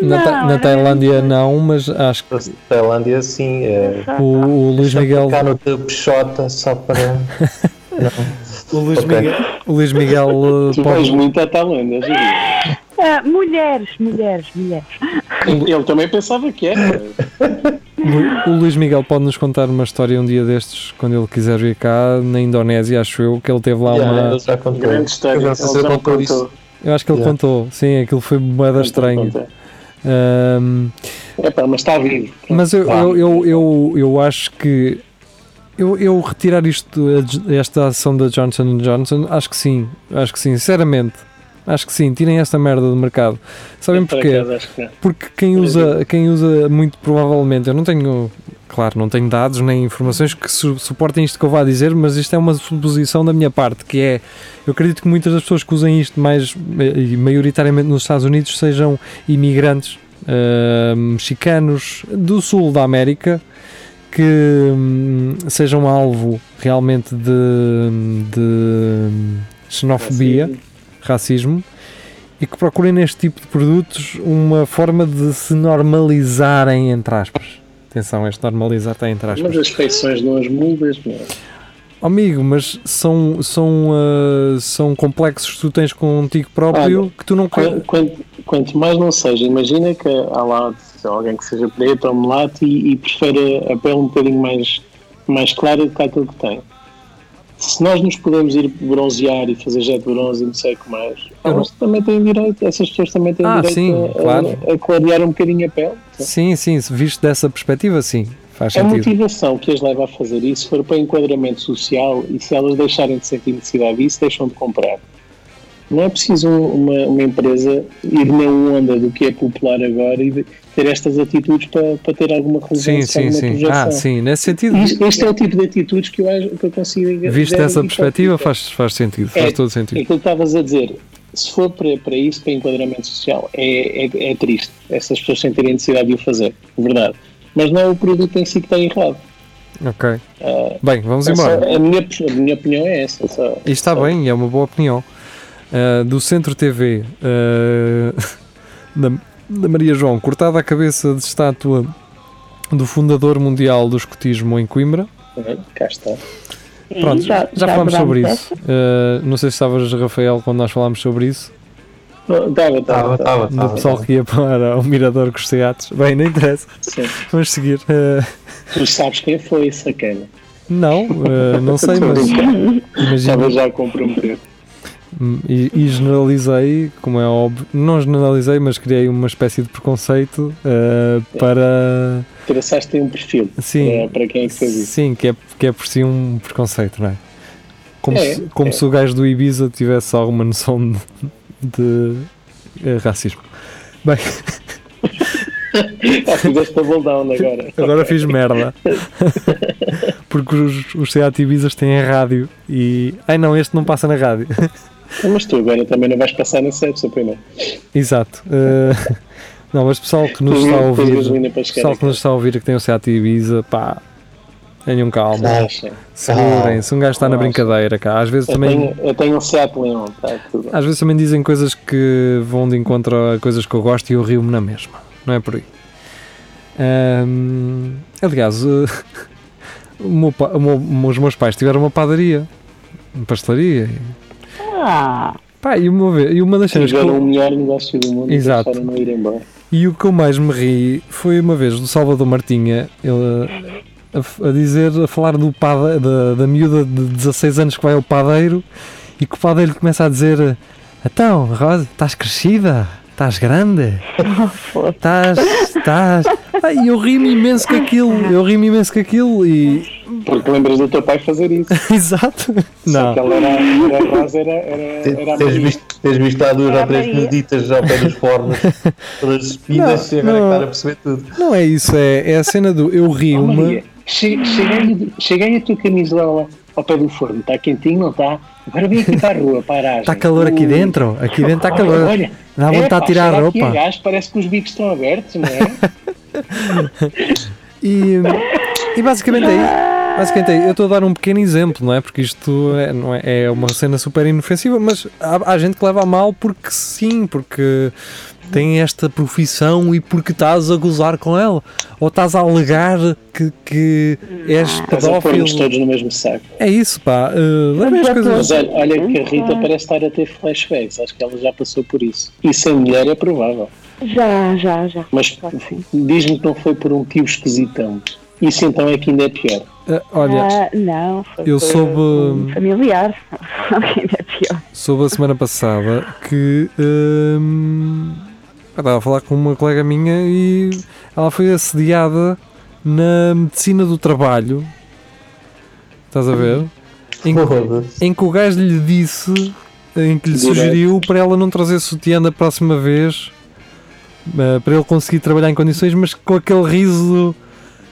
na, 0.01 0.19
Ta- 0.19 0.31
Não, 0.31 0.45
na 0.47 0.51
era 0.53 0.59
Tailândia 0.61 1.21
não, 1.21 1.57
mas 1.59 1.89
acho 1.89 2.23
que 2.25 2.33
eu, 2.33 2.39
Tailândia, 2.69 3.17
assim, 3.17 3.63
é, 3.65 4.03
o, 4.19 4.23
o 4.23 4.71
Luís 4.75 4.93
Miguel 4.93 5.29
no 5.43 5.57
teu 5.57 5.77
peixota 5.79 6.49
só 6.49 6.75
para. 6.75 7.17
O 8.71 8.77
Luís 8.79 8.99
Ok. 8.99 9.07
Miguel, 9.17 9.33
o 9.65 9.73
Luís 9.73 9.91
Miguel 9.93 10.27
uh, 10.29 10.71
Tu 10.75 10.83
vais 10.83 10.97
pode, 11.07 11.11
muito 11.13 11.39
à 11.39 11.47
Tailândia. 11.47 11.99
Ah, 12.99 13.23
mulheres, 13.23 13.89
mulheres, 13.99 14.45
mulheres. 14.53 14.85
Ele 15.45 15.83
também 15.83 16.07
pensava 16.07 16.51
que 16.51 16.67
era. 16.67 17.01
o 18.45 18.51
Luís 18.51 18.75
Miguel 18.75 19.03
pode 19.03 19.23
nos 19.23 19.35
contar 19.37 19.65
uma 19.69 19.83
história 19.83 20.19
um 20.21 20.25
dia 20.25 20.43
destes, 20.43 20.93
quando 20.97 21.15
ele 21.17 21.27
quiser 21.27 21.57
vir 21.57 21.75
cá, 21.75 22.19
na 22.21 22.39
Indonésia, 22.39 23.01
acho 23.01 23.21
eu, 23.21 23.41
que 23.43 23.51
ele 23.51 23.61
teve 23.61 23.81
lá 23.81 23.95
Yeah, 23.95 24.29
uma. 24.29 24.39
já 24.39 24.57
contou. 24.57 24.81
Grande 24.81 25.09
história. 25.09 25.39
Eu 25.47 25.55
se 25.55 25.77
ele 25.77 25.87
contou 25.87 26.21
isso. 26.21 26.49
Eu 26.83 26.93
acho 26.93 27.05
que 27.05 27.11
ele 27.11 27.19
Yeah. 27.19 27.31
contou, 27.31 27.67
sim, 27.71 28.01
aquilo 28.01 28.21
foi 28.21 28.37
moeda 28.37 28.81
estranho. 28.81 29.25
Contou. 29.25 29.47
Ahm, 30.07 30.87
Epá, 31.43 31.67
mas 31.67 31.81
está 31.81 31.99
vivo. 31.99 32.33
mas 32.49 32.73
eu, 32.73 32.89
eu, 32.89 33.17
eu, 33.17 33.45
eu, 33.45 33.93
eu 33.95 34.21
acho 34.21 34.51
que 34.51 34.99
eu, 35.77 35.97
eu 35.97 36.19
retirar 36.21 36.65
isto, 36.65 37.07
esta 37.49 37.87
ação 37.87 38.17
da 38.17 38.27
Johnson 38.29 38.77
Johnson, 38.77 39.27
acho 39.29 39.49
que 39.49 39.55
sim, 39.55 39.87
acho 40.11 40.33
que 40.33 40.39
sim, 40.39 40.57
sinceramente. 40.57 41.15
Acho 41.67 41.85
que 41.85 41.91
sim, 41.91 42.13
tirem 42.13 42.39
esta 42.39 42.57
merda 42.57 42.81
do 42.81 42.95
mercado. 42.95 43.37
Sabem 43.81 44.05
Por 44.05 44.21
porquê? 44.21 44.89
Porque 45.01 45.25
quem 45.35 45.57
usa, 45.57 46.05
quem 46.05 46.29
usa 46.29 46.69
muito 46.69 46.97
provavelmente, 46.97 47.67
eu 47.67 47.73
não 47.73 47.83
tenho, 47.83 48.31
claro, 48.67 48.99
não 48.99 49.09
tenho 49.09 49.29
dados 49.29 49.59
nem 49.61 49.83
informações 49.85 50.33
que 50.33 50.51
su- 50.51 50.77
suportem 50.79 51.23
isto 51.23 51.37
que 51.39 51.45
eu 51.45 51.49
vá 51.49 51.63
dizer, 51.63 51.95
mas 51.95 52.15
isto 52.15 52.33
é 52.33 52.37
uma 52.37 52.53
suposição 52.53 53.23
da 53.23 53.33
minha 53.33 53.49
parte, 53.49 53.85
que 53.85 53.99
é, 53.99 54.21
eu 54.65 54.71
acredito 54.71 55.01
que 55.01 55.07
muitas 55.07 55.33
das 55.33 55.41
pessoas 55.43 55.63
que 55.63 55.73
usem 55.73 55.99
isto 55.99 56.19
mais, 56.19 56.55
eh, 56.79 56.99
e 56.99 57.17
maioritariamente 57.17 57.87
nos 57.87 58.03
Estados 58.03 58.25
Unidos, 58.25 58.57
sejam 58.57 58.99
imigrantes 59.27 59.97
ah, 60.27 60.93
mexicanos 60.95 62.03
do 62.11 62.41
sul 62.41 62.71
da 62.71 62.83
América, 62.83 63.41
que 64.11 64.21
hum, 64.23 65.35
sejam 65.47 65.87
alvo 65.87 66.39
realmente 66.59 67.13
de, 67.13 67.89
de 68.33 69.09
xenofobia 69.69 70.49
racismo 71.01 71.63
e 72.41 72.45
que 72.45 72.57
procurem 72.57 72.91
neste 72.91 73.17
tipo 73.17 73.41
de 73.41 73.47
produtos 73.47 74.15
uma 74.23 74.65
forma 74.65 75.05
de 75.05 75.33
se 75.33 75.53
normalizarem, 75.53 76.91
entre 76.91 77.15
aspas. 77.15 77.43
Atenção, 77.97 78.27
este 78.27 78.43
normalizar 78.43 78.93
está 78.93 79.09
entre 79.09 79.31
aspas. 79.31 79.49
Mas 79.49 79.57
as 79.59 79.67
feições 79.69 80.21
não 80.21 80.37
as 80.37 80.47
mudas. 80.47 80.99
Oh, 81.99 82.05
amigo, 82.05 82.43
mas 82.43 82.79
são, 82.85 83.41
são, 83.41 83.89
ah, 83.93 84.59
são 84.59 84.95
complexos 84.95 85.55
que 85.55 85.61
tu 85.61 85.71
tens 85.71 85.91
contigo 85.91 86.47
próprio 86.53 87.01
Olha, 87.01 87.11
que 87.17 87.25
tu 87.25 87.35
não 87.35 87.49
Qu- 87.49 87.81
Quanto, 87.87 88.25
quanto 88.45 88.77
mais 88.77 88.97
não 88.99 89.11
seja, 89.11 89.43
imagina 89.45 89.95
que 89.95 90.07
há 90.07 90.43
lá 90.43 90.73
alguém 91.05 91.35
que 91.35 91.43
seja 91.45 91.67
preto 91.69 92.07
ou 92.07 92.13
mulato 92.13 92.63
e, 92.63 92.91
e 92.91 92.95
prefere 92.97 93.57
a 93.71 93.75
pele 93.77 93.95
um 93.95 94.03
bocadinho 94.07 94.39
mais, 94.39 94.79
mais 95.25 95.53
clara 95.53 95.85
do 95.85 95.89
que 95.89 96.03
aquilo 96.03 96.27
que 96.27 96.35
tem. 96.35 96.61
Se 97.57 97.83
nós 97.83 97.99
nos 98.01 98.15
podemos 98.17 98.55
ir 98.55 98.67
bronzear 98.67 99.49
e 99.49 99.55
fazer 99.55 99.81
jet 99.81 100.03
bronze 100.03 100.43
e 100.43 100.47
não 100.47 100.53
sei 100.53 100.73
o 100.73 100.77
que 100.77 100.89
mais, 100.91 101.19
elas 101.43 101.71
também 101.71 102.01
têm 102.01 102.23
direito, 102.23 102.65
essas 102.65 102.89
pessoas 102.89 103.11
também 103.11 103.33
têm 103.33 103.45
Ah, 103.45 103.55
direito 103.61 103.73
sim, 103.73 103.93
a, 104.05 104.21
claro. 104.21 104.57
a, 104.67 104.73
a 104.73 104.77
clarear 104.77 105.21
um 105.23 105.27
bocadinho 105.27 105.67
a 105.67 105.69
pele. 105.71 105.93
Sim, 106.19 106.55
sim, 106.55 106.79
se 106.79 106.93
visto 106.93 107.21
dessa 107.21 107.49
perspectiva, 107.49 108.01
sim, 108.01 108.27
faz 108.53 108.75
A 108.77 108.81
sentido. 108.81 108.97
motivação 108.97 109.57
que 109.57 109.71
as 109.71 109.81
leva 109.81 110.03
a 110.05 110.07
fazer 110.07 110.43
isso, 110.43 110.69
for 110.69 110.83
para 110.83 110.97
enquadramento 110.97 111.61
social 111.61 112.23
e 112.29 112.39
se 112.39 112.55
elas 112.55 112.75
deixarem 112.75 113.17
de 113.17 113.25
sentir 113.25 113.53
necessidade 113.53 113.97
disso, 113.97 114.19
deixam 114.21 114.47
de 114.47 114.53
comprar. 114.53 114.97
Não 115.89 116.03
é 116.03 116.09
preciso 116.09 116.49
um- 116.49 116.73
uma, 116.85 117.07
uma 117.07 117.23
empresa 117.23 117.85
ir 118.03 118.25
na 118.25 118.43
onda 118.77 118.99
do 118.99 119.09
que 119.09 119.25
é 119.25 119.31
popular 119.31 119.81
agora 119.81 120.21
e 120.21 120.45
ter 120.77 120.85
estas 120.91 121.17
atitudes 121.17 121.67
para, 121.69 121.97
para 121.97 122.13
ter 122.13 122.31
alguma 122.31 122.59
Sim, 122.61 122.67
relevância, 122.91 123.05
sim, 123.07 123.19
alguma 123.25 123.39
sim. 123.39 123.47
projeção. 123.49 123.87
Ah, 123.87 123.91
sim, 123.91 124.21
nesse 124.21 124.43
sentido, 124.43 124.77
Este 124.77 125.25
é 125.25 125.29
o 125.29 125.33
tipo 125.33 125.57
de 125.57 125.65
atitudes 125.65 126.09
que 126.09 126.21
eu, 126.21 126.29
acho, 126.29 126.49
que 126.49 126.63
eu 126.67 126.71
consigo 126.71 127.31
visto 127.31 127.57
dessa 127.57 127.81
perspectiva, 127.81 128.37
faz, 128.37 128.69
faz 128.69 128.93
sentido, 128.93 129.29
faz 129.29 129.45
É- 129.47 129.51
todo 129.51 129.69
sentido. 129.71 129.97
Aquilo 129.99 130.19
que 130.19 130.27
estavas 130.27 130.53
a 130.55 130.61
dizer, 130.61 130.95
se 131.33 131.51
for 131.51 131.71
para, 131.71 131.97
para 131.97 132.15
isso, 132.15 132.43
para 132.43 132.53
enquadramento 132.53 133.07
social, 133.07 133.49
é, 133.55 134.05
é, 134.05 134.31
é 134.31 134.35
triste 134.35 134.69
essas 134.89 135.19
pessoas 135.19 135.39
sem 135.39 135.51
terem 135.51 135.73
necessidade 135.73 136.07
de 136.09 136.13
o 136.13 136.17
fazer, 136.19 136.53
verdade. 136.77 137.15
Mas 137.55 137.71
não 137.71 137.81
é 137.81 137.87
o 137.89 137.95
produto 137.95 138.37
em 138.37 138.45
si 138.45 138.59
que 138.61 138.67
está 138.67 138.77
errado. 138.77 139.17
Ok. 139.83 140.09
Bem, 140.83 141.01
vamos 141.01 141.27
É 141.27 141.31
embora. 141.31 141.75
a, 141.75 141.79
minha, 141.79 142.01
a 142.29 142.31
minha 142.33 142.53
opinião 142.53 142.85
é 142.85 143.01
essa. 143.01 143.27
Só, 143.27 143.53
Isto 143.57 143.69
está 143.69 143.95
só- 143.95 144.03
bem, 144.03 144.29
é 144.29 144.33
uma 144.33 144.47
boa 144.47 144.65
opinião. 144.65 145.03
Uh, 145.71 146.03
do 146.05 146.21
Centro 146.21 146.53
TV, 146.55 147.03
uh, 147.21 148.23
da, 149.49 149.67
Maria 149.67 149.93
João, 149.93 150.19
cortada 150.19 150.59
a 150.59 150.63
cabeça 150.63 151.13
de 151.13 151.23
estátua 151.23 151.85
do 152.71 152.85
fundador 152.85 153.39
mundial 153.39 153.87
do 153.87 153.97
escotismo 153.97 154.59
em 154.59 154.65
Coimbra. 154.65 155.07
Cá 155.75 155.85
está. 155.87 156.11
Pronto, 156.99 157.21
já, 157.21 157.47
falámos 157.53 157.93
sobre 157.93 158.21
isso. 158.21 158.53
Uh, 158.53 159.23
não 159.23 159.37
sei 159.37 159.51
se 159.51 159.55
estavas, 159.55 159.91
Rafael, 159.93 160.41
quando 160.43 160.57
nós 160.57 160.71
falámos 160.71 161.01
sobre 161.01 161.25
isso. 161.27 161.51
Estava, 162.29 162.79
Estava, 162.79 163.15
estava, 163.15 163.47
Do 163.47 163.69
pessoal 163.75 163.97
que 163.99 164.13
ia 164.13 164.23
para 164.23 164.77
o 164.77 164.83
Mirador 164.83 165.31
com 165.31 165.37
os 165.37 165.47
teatros. 165.47 165.91
Bem, 165.91 166.15
não 166.15 166.25
interessa. 166.25 166.67
Sim. 166.81 167.03
Vamos 167.31 167.51
seguir. 167.51 167.79
Uh, 167.83 168.25
Tu 168.73 168.85
sabes 168.85 169.21
quem 169.21 169.39
foi, 169.39 169.71
sacana. 169.71 170.27
não, 170.69 171.05
uh, 171.05 171.61
não 171.61 171.77
sei, 171.77 171.99
mas. 171.99 173.13
Estava 173.13 173.49
já 173.49 173.65
a 173.65 173.71
comprometer. 173.71 174.37
E, 175.49 175.71
e 175.73 175.87
generalizei, 175.89 176.91
como 177.01 177.19
é 177.19 177.25
óbvio, 177.25 177.65
não 177.73 177.99
generalizei, 177.99 178.59
mas 178.59 178.77
criei 178.77 179.07
uma 179.09 179.25
espécie 179.27 179.63
de 179.63 179.69
preconceito 179.69 180.53
uh, 180.63 181.37
para. 181.37 182.23
Traçaste 182.45 182.99
um 182.99 183.09
perfil 183.09 183.49
Sim, 183.59 184.07
para, 184.09 184.09
para 184.09 184.27
quem 184.27 184.45
é 184.45 184.47
que 184.47 184.65
isso. 184.65 184.85
sim 184.85 185.15
que, 185.15 185.29
é, 185.29 185.35
que 185.57 185.67
é 185.67 185.71
por 185.71 185.87
si 185.87 186.03
um 186.03 186.39
preconceito, 186.41 187.01
não 187.01 187.09
é? 187.09 187.15
Como, 188.01 188.17
É, 188.17 188.35
se, 188.35 188.41
como 188.53 188.69
é. 188.69 188.71
se 188.71 188.85
o 188.85 188.89
gajo 188.89 189.13
do 189.15 189.25
Ibiza 189.25 189.69
tivesse 189.69 190.15
alguma 190.15 190.43
noção 190.43 190.91
de, 190.91 190.97
de, 191.61 192.15
eh, 192.85 192.97
racismo. 193.03 193.41
Bem, 194.05 194.17
Ah, 196.27 196.37
fizeste 196.37 196.73
double 196.73 197.03
down 197.03 197.31
agora. 197.31 197.73
agora 197.77 198.05
fiz 198.05 198.23
merda. 198.25 198.73
Porque 200.29 200.55
os, 200.55 200.95
os 200.95 201.15
Ibizas 201.37 201.75
têm 201.75 202.01
rádio 202.01 202.49
e. 202.69 203.13
Ai 203.27 203.37
não, 203.37 203.55
este 203.55 203.75
não 203.75 203.83
passa 203.83 204.07
na 204.07 204.15
rádio. 204.15 204.47
Mas 205.23 205.45
tu 205.45 205.57
agora 205.57 205.83
também 205.85 206.09
não 206.09 206.17
vais 206.17 206.31
passar 206.33 206.61
na 206.61 206.71
sepsa, 206.71 207.09
pois 207.09 207.25
não? 207.25 207.37
Exato. 207.93 208.43
Uh, 208.47 209.15
não, 209.73 209.85
mas 209.85 209.99
pessoal 209.99 210.27
que 210.27 210.43
nos 210.43 210.63
está 210.63 210.75
a 210.77 210.81
ouvir. 210.81 211.53
Pessoal 211.53 211.95
que 211.97 212.05
nos 212.05 212.17
está 212.17 212.29
a 212.29 212.33
ouvir 212.33 212.53
que 212.53 212.59
tem 212.65 212.75
o 212.75 212.79
Seat 212.79 213.09
Ibiza, 213.09 213.63
pá, 213.63 214.01
tenham 214.85 215.09
calma, 215.11 215.47
Relaxa. 215.47 215.91
segurem-se, 216.13 216.93
um 216.95 216.99
gajo 216.99 217.11
está 217.11 217.27
na 217.29 217.35
Relaxa. 217.37 217.51
brincadeira, 217.63 217.99
cá. 217.99 218.19
Às 218.21 218.29
vezes 218.29 218.47
Eu 218.49 218.53
também, 218.55 218.69
tenho, 218.93 218.95
eu 219.07 219.13
tenho 219.13 219.37
um 219.37 219.41
Seat 219.41 219.77
Leon, 219.77 220.05
tá 220.21 220.39
às 220.73 220.83
vezes 220.85 220.99
também 220.99 221.15
dizem 221.17 221.41
coisas 221.43 221.73
que 221.73 222.41
vão 222.45 222.67
de 222.69 222.77
encontro 222.77 223.15
a 223.33 223.39
coisas 223.39 223.65
que 223.65 223.73
eu 223.75 223.81
gosto 223.81 224.09
e 224.09 224.13
eu 224.13 224.21
rio-me 224.23 224.51
na 224.51 224.61
mesma, 224.61 224.99
não 225.25 225.33
é 225.33 225.39
por 225.39 225.55
aí. 225.55 225.63
Ahm, 226.79 227.95
aliás, 228.21 228.63
eh, 228.63 228.85
o 229.99 230.07
meu 230.09 230.33
o 230.53 230.59
meu- 230.59 231.09
os 231.09 231.17
meus 231.17 231.35
pais 231.35 231.55
tiveram 231.55 231.79
uma 231.81 231.89
padaria, 231.89 232.47
uma 233.15 233.25
pastelaria, 233.25 233.89
Ah, 234.79 235.35
pá, 235.61 235.77
e 235.77 235.89
uma, 235.89 236.21
e 236.21 236.41
uma 236.41 236.59
das 236.59 236.71
cenas 236.71 236.91
que 236.91 236.97
Tiveram 236.97 237.19
o 237.19 237.25
melhor 237.25 237.51
negócio 237.51 237.99
do 237.99 238.11
mundo 238.11 238.31
Exato. 238.31 238.71
e 238.77 238.79
não 238.79 238.95
ir 238.95 239.09
embora. 239.09 239.41
E 239.71 239.87
o 239.87 239.93
que 239.93 240.05
eu 240.05 240.11
mais 240.11 240.37
me 240.37 240.51
ri 240.51 241.03
foi 241.09 241.39
uma 241.39 241.55
vez 241.55 241.79
do 241.79 241.87
Salvador 241.87 242.25
Martinha 242.25 242.89
ele, 243.03 243.49
a, 244.13 244.47
a 244.47 244.51
dizer, 244.51 244.91
a 245.03 245.07
falar 245.07 245.35
do 245.37 245.51
pade, 245.51 245.99
da, 245.99 246.35
da 246.35 246.47
miúda 246.47 246.85
de 246.85 247.03
16 247.15 247.59
anos 247.59 247.77
que 247.77 247.83
vai 247.83 247.93
ao 247.93 248.01
padeiro 248.01 248.63
e 249.19 249.25
que 249.25 249.35
o 249.35 249.37
padeiro 249.37 249.75
começa 249.75 250.05
a 250.05 250.09
dizer 250.09 250.57
então, 251.05 251.45
Rosa, 251.45 251.83
estás 251.83 252.15
crescida? 252.15 252.87
Estás 253.11 253.39
grande? 253.39 253.93
Estás. 254.89 255.37
estás. 255.75 256.25
Ah, 256.61 256.73
E 256.73 256.87
eu 256.87 256.97
ri-me 256.97 257.31
imenso 257.31 257.67
com 257.67 257.75
aquilo, 257.75 258.13
eu 258.31 258.43
ri-me 258.43 258.67
imenso 258.67 258.91
com 258.93 258.99
aquilo 258.99 259.45
e. 259.45 259.96
Porque 260.27 260.51
lembras 260.51 260.77
do 260.77 260.87
teu 260.87 261.01
pai 261.01 261.17
fazer 261.19 261.51
isso. 261.51 261.69
Exato! 261.93 262.53
Só 262.85 262.91
Não, 262.91 263.13
que 263.13 263.19
ela 263.19 263.35
era, 263.35 263.47
era 263.47 264.39
era, 264.39 264.51
era, 264.51 265.21
era 265.21 265.33
a 265.33 265.37
Tens 265.37 265.55
visto, 265.55 265.99
tens 266.01 266.17
visto 266.17 266.41
lá 266.41 266.53
duas 266.53 266.75
ou 266.79 266.85
três 266.87 267.15
meditas 267.15 267.71
ao 267.71 267.81
pé 267.81 267.97
dos 267.97 268.13
fornos, 268.15 268.57
todas 269.21 269.37
despidas, 269.43 270.11
Não, 270.11 270.17
e 270.17 270.21
agora 270.21 270.37
é 270.37 270.41
não. 270.41 270.55
a 270.63 270.65
perceber 270.67 270.97
tudo. 271.01 271.25
não 271.39 271.55
é 271.55 271.65
isso, 271.65 271.95
é, 271.95 272.31
é 272.31 272.37
a 272.37 272.43
cena 272.43 272.73
do 272.73 272.93
eu 272.93 273.05
Oh, 273.05 273.11
rio-me. 273.11 273.55
Maria, 273.55 273.83
che- 274.05 274.37
cheguei, 274.45 275.09
cheguei 275.19 275.57
a 275.57 275.61
tua 275.61 275.77
camisola 275.77 276.47
ao 276.75 276.83
pé 276.83 276.97
do 276.97 277.07
forno, 277.09 277.39
está 277.39 277.57
quentinho, 277.57 277.99
não 277.99 278.09
está? 278.11 278.37
Agora 278.67 278.87
vem 278.89 278.99
aqui 278.99 279.17
para 279.17 279.37
a 279.39 279.41
rua, 279.41 279.63
para 279.63 279.75
a 279.75 279.79
aragem. 279.79 279.99
Está 280.01 280.15
calor 280.15 280.45
aqui 280.47 280.61
Ui. 280.63 280.67
dentro? 280.67 281.17
Aqui 281.21 281.41
dentro 281.41 281.67
está 281.67 281.71
calor. 281.71 282.01
Olha, 282.09 282.29
Dá 282.57 282.67
é, 282.73 282.81
vontade 282.81 282.89
pá, 282.89 282.99
de 282.99 283.05
tirar 283.05 283.29
a 283.29 283.35
chega 283.35 283.47
aqui 283.47 283.59
roupa. 283.61 283.73
gás, 283.75 283.95
parece 283.97 284.31
que 284.31 284.39
os 284.39 284.45
bicos 284.45 284.71
estão 284.71 284.91
abertos, 284.91 285.35
não 285.35 285.47
é? 285.47 285.59
E, 287.81 288.15
e 288.97 289.01
basicamente 289.03 289.45
é 289.45 289.53
isso. 289.55 290.06
Basicamente 290.17 290.51
eu 290.65 290.71
estou 290.71 290.85
a 290.87 290.89
dar 290.89 291.03
um 291.03 291.13
pequeno 291.13 291.39
exemplo, 291.39 291.85
não 291.85 291.93
é? 291.93 292.01
Porque 292.01 292.21
isto 292.21 292.73
é, 292.75 292.91
não 292.91 293.13
é, 293.13 293.21
é 293.43 293.51
uma 293.51 293.69
cena 293.69 293.97
super 293.97 294.25
inofensiva, 294.25 294.79
mas 294.79 295.07
há, 295.19 295.51
há 295.53 295.57
gente 295.57 295.77
que 295.77 295.85
leva 295.85 296.01
a 296.01 296.05
mal 296.05 296.33
porque 296.33 296.69
sim, 296.71 297.27
porque 297.27 297.91
tem 298.51 298.79
esta 298.79 299.09
profissão 299.09 299.93
e 299.93 299.99
porque 299.99 300.31
estás 300.31 300.71
a 300.71 300.75
gozar 300.77 301.17
com 301.17 301.37
ela. 301.37 301.61
Ou 301.99 302.07
estás 302.07 302.33
a 302.35 302.39
alegar 302.39 302.97
que, 303.33 303.51
que 303.65 304.17
és 304.47 304.69
Estás 304.69 305.03
pedófilo. 305.05 305.57
todos 305.57 305.77
no 305.77 305.85
mesmo 305.85 306.09
saco. 306.11 306.45
É 306.59 306.67
isso, 306.69 306.99
pá. 307.01 307.31
Uh, 307.35 307.77
levem 307.77 307.99
as 308.01 308.07
Mas 308.07 308.13
coisas. 308.13 308.51
olha, 308.51 308.69
olha 308.71 309.07
que 309.07 309.19
a 309.19 309.23
Rita 309.25 309.55
parece 309.55 309.75
estar 309.83 310.03
a 310.03 310.09
ter 310.09 310.25
flashbacks, 310.25 310.99
acho 310.99 311.13
que 311.15 311.23
ela 311.23 311.37
já 311.37 311.51
passou 311.53 311.83
por 311.83 312.01
isso. 312.01 312.31
E 312.43 312.53
sem 312.53 312.73
mulher 312.73 313.05
é 313.07 313.15
provável. 313.15 313.69
já, 314.01 314.55
já, 314.57 314.87
já. 314.87 315.05
Mas 315.11 315.37
diz-me 315.93 316.39
que 316.39 316.45
não 316.45 316.55
foi 316.55 316.73
por 316.73 316.93
um 316.93 317.03
tio 317.03 317.25
esquisitão. 317.25 318.01
Isso 318.41 318.65
então 318.65 318.87
é 318.87 318.97
que 318.97 319.09
ainda 319.09 319.23
é 319.25 319.29
pior. 319.29 319.61
Uh, 319.87 320.01
olha, 320.11 320.41
Ah, 320.43 320.69
não, 320.75 321.23
foi 321.23 321.43
eu 321.47 321.59
soube- 321.59 321.93
um 321.99 322.51
familiar. 322.53 323.15
Ainda 323.71 324.17
é 324.19 324.23
pior. 324.23 324.61
soube 324.73 325.05
a 325.05 325.09
semana 325.09 325.33
passada 325.35 326.05
que 326.27 326.69
hum, 326.77 328.11
eu 328.75 328.81
estava 328.81 328.97
a 328.97 329.01
falar 329.01 329.21
com 329.21 329.33
uma 329.33 329.55
colega 329.55 329.83
minha 329.83 330.13
e 330.27 330.69
ela 331.15 331.31
foi 331.31 331.51
assediada 331.51 332.37
na 332.83 333.33
medicina 333.35 333.85
do 333.85 333.97
trabalho. 333.97 334.63
Estás 336.07 336.27
a 336.29 336.35
ver? 336.35 336.65
Em, 337.25 337.33
que- 337.35 338.05
em 338.05 338.13
que 338.13 338.23
o 338.23 338.29
gajo 338.31 338.59
lhe 338.59 338.79
disse, 338.79 339.31
em 339.95 340.19
que 340.19 340.29
lhe 340.29 340.35
Direto. 340.37 340.39
sugeriu 340.55 341.01
para 341.07 341.19
ela 341.19 341.35
não 341.37 341.49
trazer 341.49 341.79
sutiã 341.79 342.21
da 342.21 342.31
próxima 342.31 342.77
vez, 342.77 343.31
eh, 344.37 344.59
para 344.63 344.75
ele 344.75 344.83
conseguir 344.83 345.19
trabalhar 345.19 345.49
em 345.49 345.55
condições, 345.55 345.93
mas 345.93 346.13
com 346.13 346.35
aquele 346.35 346.63
riso 346.69 347.35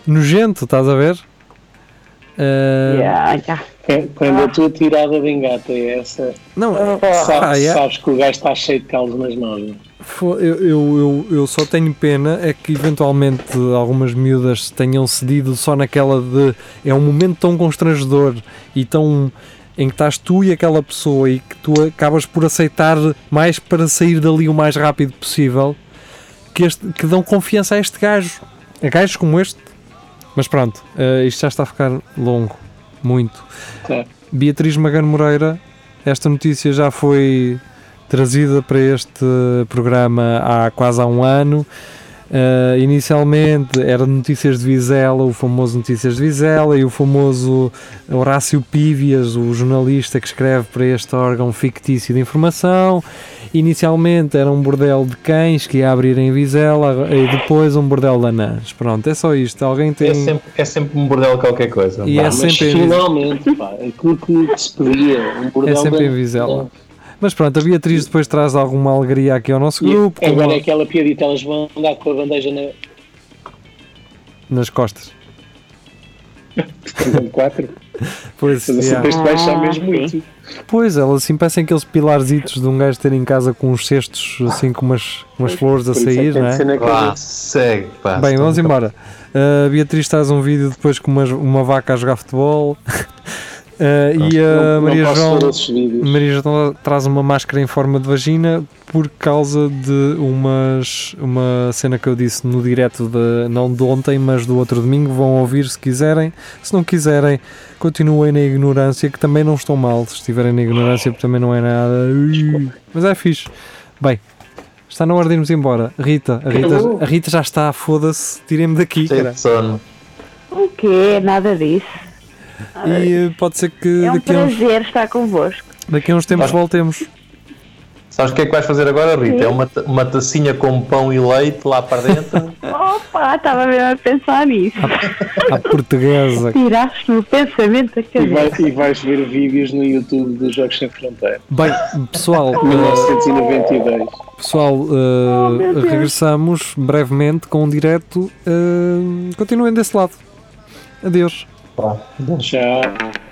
nojento, 0.08 0.66
estás 0.66 0.88
a 0.88 0.96
ver? 0.96 1.18
Eh, 2.38 2.96
Yeah, 3.00 3.34
yeah. 3.48 3.64
É, 3.88 4.08
Quando 4.16 4.44
a 4.44 4.48
tua 4.48 4.70
tirada 4.70 5.22
de 5.22 5.30
engata 5.30 5.72
é 5.72 6.00
essa, 6.00 6.34
Não, 6.56 6.74
sa- 7.26 7.52
ah, 7.52 7.54
yeah. 7.56 7.80
sabes 7.80 7.98
que 7.98 8.10
o 8.10 8.18
gajo 8.18 8.32
está 8.32 8.54
cheio 8.56 8.80
de 8.80 8.88
calos 8.88 9.18
nas 9.18 9.36
mãos. 9.36 9.62
é? 9.62 9.74
Eu, 10.24 10.68
eu, 10.68 11.28
eu 11.32 11.48
só 11.48 11.66
tenho 11.66 11.94
pena 11.94 12.40
é 12.42 12.52
que 12.54 12.74
eventualmente 12.74 13.44
algumas 13.76 14.14
miúdas 14.14 14.70
tenham 14.70 15.06
cedido 15.08 15.56
só 15.56 15.76
naquela 15.76 16.20
de 16.22 16.56
é 16.84 16.94
um 16.94 17.00
momento 17.00 17.38
tão 17.40 17.58
constrangedor 17.58 18.36
e 18.76 18.84
tão 18.86 19.32
em 19.78 19.88
que 19.88 19.94
estás 19.94 20.18
tu 20.18 20.44
e 20.44 20.52
aquela 20.52 20.82
pessoa 20.84 21.30
e 21.30 21.40
que 21.40 21.56
tu 21.58 21.74
acabas 21.84 22.26
por 22.26 22.44
aceitar 22.46 22.98
mais 23.32 23.60
para 23.60 23.88
sair 23.88 24.20
dali 24.20 24.48
o 24.50 24.54
mais 24.54 24.76
rápido 24.76 25.14
possível 25.14 25.76
que, 26.54 26.64
este, 26.64 26.88
que 26.94 27.06
dão 27.06 27.22
confiança 27.24 27.76
a 27.76 27.80
este 27.80 28.00
gajo. 28.00 28.42
A 28.82 28.90
gajos 28.90 29.16
como 29.16 29.40
este. 29.40 29.60
Mas 30.36 30.48
pronto, 30.48 30.84
eh, 30.98 31.26
isto 31.26 31.42
já 31.42 31.48
está 31.48 31.64
a 31.64 31.66
ficar 31.66 31.92
longo. 32.18 32.56
Muito. 33.02 33.44
Tá. 33.88 34.04
Beatriz 34.32 34.76
Magano 34.76 35.08
Moreira, 35.08 35.60
esta 36.06 36.28
notícia 36.28 36.74
já 36.74 36.92
foi 36.92 37.60
trazida 38.10 38.62
para 38.62 38.80
este 38.80 39.26
programa 39.70 40.42
há 40.44 40.72
quase 40.72 41.02
há 41.02 41.06
um 41.06 41.24
ano. 41.24 41.66
Uh, 42.30 42.78
inicialmente 42.80 43.80
era 43.80 44.04
Notícias 44.06 44.60
de 44.60 44.66
Vizela, 44.66 45.24
o 45.24 45.32
famoso 45.32 45.78
Notícias 45.78 46.16
de 46.16 46.22
Vizela 46.24 46.76
e 46.78 46.84
o 46.84 46.90
famoso 46.90 47.72
Horácio 48.12 48.62
Pívias, 48.72 49.36
o 49.36 49.54
jornalista 49.54 50.20
que 50.20 50.26
escreve 50.26 50.66
para 50.74 50.86
este 50.86 51.16
órgão 51.16 51.54
fictício 51.54 52.16
de 52.16 52.20
informação. 52.20 53.04
Inicialmente 53.54 54.36
era 54.38 54.52
um 54.52 54.60
bordel 54.62 55.06
de 55.06 55.16
cães 55.18 55.68
que 55.68 55.78
ia 55.78 55.92
abrir 55.92 56.18
em 56.18 56.32
Vizela 56.32 57.08
e 57.14 57.28
depois 57.38 57.76
um 57.76 57.84
bordel 57.88 58.20
de 58.20 58.26
anãs. 58.26 58.74
Pronto, 58.74 59.08
é 59.08 59.14
só 59.14 59.34
isto. 59.36 59.64
Alguém 59.64 59.94
tem. 59.94 60.10
É 60.10 60.14
sempre, 60.16 60.44
é 60.58 60.66
sempre 60.66 61.00
um 61.00 61.08
bordel 61.08 61.38
qualquer 61.38 61.68
coisa. 61.70 62.04
E 62.06 62.16
Vá. 62.16 62.22
é 62.22 62.26
Mas 62.26 62.36
sempre 62.36 62.72
em 62.72 62.82
finalmente, 62.82 63.56
pá, 63.56 63.70
aquilo 63.76 64.18
que 64.18 64.58
se 64.58 64.74
pedia, 64.76 65.20
um 65.42 65.50
bordel 65.52 65.74
É 65.74 65.76
sempre 65.78 66.00
da- 66.00 66.06
em 66.06 66.10
Vizela. 66.16 66.68
Mas 67.20 67.34
pronto, 67.34 67.60
a 67.60 67.62
Beatriz 67.64 68.06
depois 68.06 68.28
traz 68.28 68.56
alguma 68.56 68.92
alegria 68.92 69.36
aqui 69.36 69.52
ao 69.52 69.60
nosso 69.60 69.86
E 69.86 69.90
grupo, 69.90 70.20
com 70.20 70.28
agora 70.28 70.54
é 70.54 70.58
aquela 70.58 70.86
piadita, 70.86 71.24
elas 71.26 71.42
vão 71.42 71.70
andar 71.76 71.96
com 71.96 72.12
a 72.12 72.14
bandeja 72.16 72.52
na 72.52 72.70
nas 74.50 74.70
costas. 74.70 75.12
quatro, 77.32 77.68
Pois, 78.38 78.68
mas 78.68 78.78
assim 78.78 78.90
yeah. 78.90 79.24
baixar 79.24 79.56
Ah, 79.56 79.62
mesmo 79.62 79.86
sim. 79.86 79.92
muito. 79.92 80.24
pois 80.68 80.98
elas 80.98 81.24
assim 81.24 81.38
parecem 81.38 81.64
aqueles 81.64 81.84
pilarzitos 81.84 82.62
de 82.62 82.68
um 82.68 82.78
gajo 82.78 83.00
ter 83.00 83.14
em 83.14 83.24
casa 83.24 83.54
com 83.54 83.72
uns 83.72 83.88
cestos 83.88 84.38
assim 84.48 84.72
com 84.72 84.86
umas, 84.86 85.26
umas 85.40 85.54
flores 85.54 85.88
a 85.88 85.92
é 85.92 85.96
sair, 85.96 86.34
não 86.34 86.46
é? 86.46 86.78
Vá, 86.78 87.16
segue, 87.16 87.88
pá. 88.04 88.18
Bem, 88.18 88.36
vamos 88.38 88.58
embora. 88.58 88.94
A 89.34 89.70
Beatriz 89.70 90.08
traz 90.08 90.30
um 90.30 90.42
vídeo 90.42 90.70
depois 90.70 91.00
com 91.00 91.12
uma, 91.12 91.24
uma 91.26 91.64
vaca 91.64 91.94
a 91.94 91.98
jogar 91.98 92.16
futebol. 92.18 92.78
Uh, 93.76 94.32
e 94.32 94.40
a 94.40 94.76
não, 94.76 94.82
Maria 94.84 95.04
não 95.04 95.16
João. 95.16 95.40
Maria 96.04 96.42
João 96.42 96.76
traz 96.82 97.06
uma 97.06 97.22
máscara 97.22 97.62
em 97.62 97.68
forma 97.68 98.00
de 98.00 98.08
vagina 98.08 98.64
por 98.88 99.10
causa 99.10 99.68
de 99.68 100.16
umas, 100.18 101.14
uma 101.20 101.72
cena 101.74 102.00
que 102.00 102.08
eu 102.08 102.16
disse 102.16 102.48
no 102.48 102.64
direto, 102.64 103.10
de, 103.10 103.50
não 103.50 103.72
de 103.74 103.84
ontem, 103.84 104.18
mas 104.18 104.46
do 104.46 104.58
outro 104.58 104.82
domingo. 104.82 105.12
Vão 105.12 105.42
ouvir 105.42 105.68
se 105.68 105.78
quiserem. 105.78 106.32
Se 106.64 106.74
não 106.74 106.84
quiserem, 106.84 107.40
continuem 107.78 108.32
na 108.32 108.40
ignorância, 108.40 109.10
que 109.10 109.20
também 109.20 109.44
não 109.44 109.56
estão 109.56 109.76
mal. 109.76 110.06
Se 110.06 110.16
estiverem 110.16 110.54
na 110.54 110.62
ignorância, 110.62 111.12
porque 111.12 111.22
também 111.22 111.42
não 111.42 111.54
é 111.54 111.60
nada. 111.60 112.08
Mas 112.94 113.04
é 113.04 113.14
fixe. 113.14 113.46
Bem, 114.00 114.20
está 114.88 115.06
na 115.06 115.14
hora 115.14 115.28
de 115.28 115.34
irmos 115.34 115.50
embora. 115.50 115.94
Rita, 116.00 116.42
a 116.46 116.50
Rita, 116.50 116.78
a 117.02 117.06
Rita 117.06 117.30
já 117.30 117.42
está, 117.42 117.74
foda-se, 117.74 118.42
tirem-me 118.48 118.78
daqui. 118.78 119.08
Cara. 119.10 119.34
O 120.50 120.70
quê? 120.70 121.20
Nada 121.22 121.54
disso. 121.56 121.86
E 122.86 123.14
eh, 123.28 123.32
pode 123.38 123.58
ser 123.58 123.70
que 123.72 124.06
É 124.06 124.12
um 124.12 124.14
daqui, 124.16 124.34
a 124.36 124.40
uns, 124.40 124.56
prazer 124.56 124.82
estar 124.82 125.08
convosco. 125.08 125.68
daqui 125.90 126.12
a 126.12 126.16
uns 126.16 126.26
tempos 126.26 126.50
Ah. 126.50 126.52
voltemos. 126.54 127.04
Sabes 128.10 128.32
o 128.32 128.36
que 128.36 128.44
é 128.44 128.46
que 128.46 128.52
vais 128.54 128.66
fazer 128.66 128.88
agora, 128.88 129.22
Rita? 129.22 129.40
Sim. 129.40 129.44
É 129.44 129.48
uma, 129.50 129.70
uma 129.86 130.06
tacinha 130.06 130.54
com 130.54 130.82
pão 130.84 131.12
e 131.12 131.20
leite 131.20 131.68
lá 131.68 131.82
para 131.82 132.02
dentro. 132.02 132.54
Opa, 132.64 133.36
estava 133.36 133.68
mesmo 133.68 133.92
a 133.92 133.96
pensar 133.98 134.48
nisso. 134.48 134.78
À 135.52 135.60
portuguesa. 135.60 136.54
Tiraste-me 136.54 137.18
o 137.18 137.24
pensamento 137.24 137.94
da 137.94 138.00
E, 138.00 138.04
cabeça. 138.06 138.62
vai- 138.62 138.70
e 138.70 138.72
vais 138.72 139.00
ver 139.02 139.26
vídeos 139.28 139.74
no 139.74 139.84
YouTube 139.84 140.38
dos 140.38 140.56
Jogos 140.56 140.80
Sem 140.80 140.88
Fronteira. 140.90 141.42
Bem, 141.50 141.74
pessoal, 142.10 142.54
eh, 142.56 142.64
1992. 142.66 144.10
pessoal 144.38 144.88
eh, 144.90 145.58
meu 145.58 145.74
Deus. 145.74 145.84
regressamos 145.92 146.74
brevemente 146.78 147.48
com 147.50 147.66
um 147.66 147.70
direto. 147.70 148.32
eh, 148.48 149.36
continuem 149.36 149.74
desse 149.74 149.96
lado. 149.96 150.14
Adeus. 151.04 151.46
Pá, 151.76 152.08
Tchau. 152.40 153.25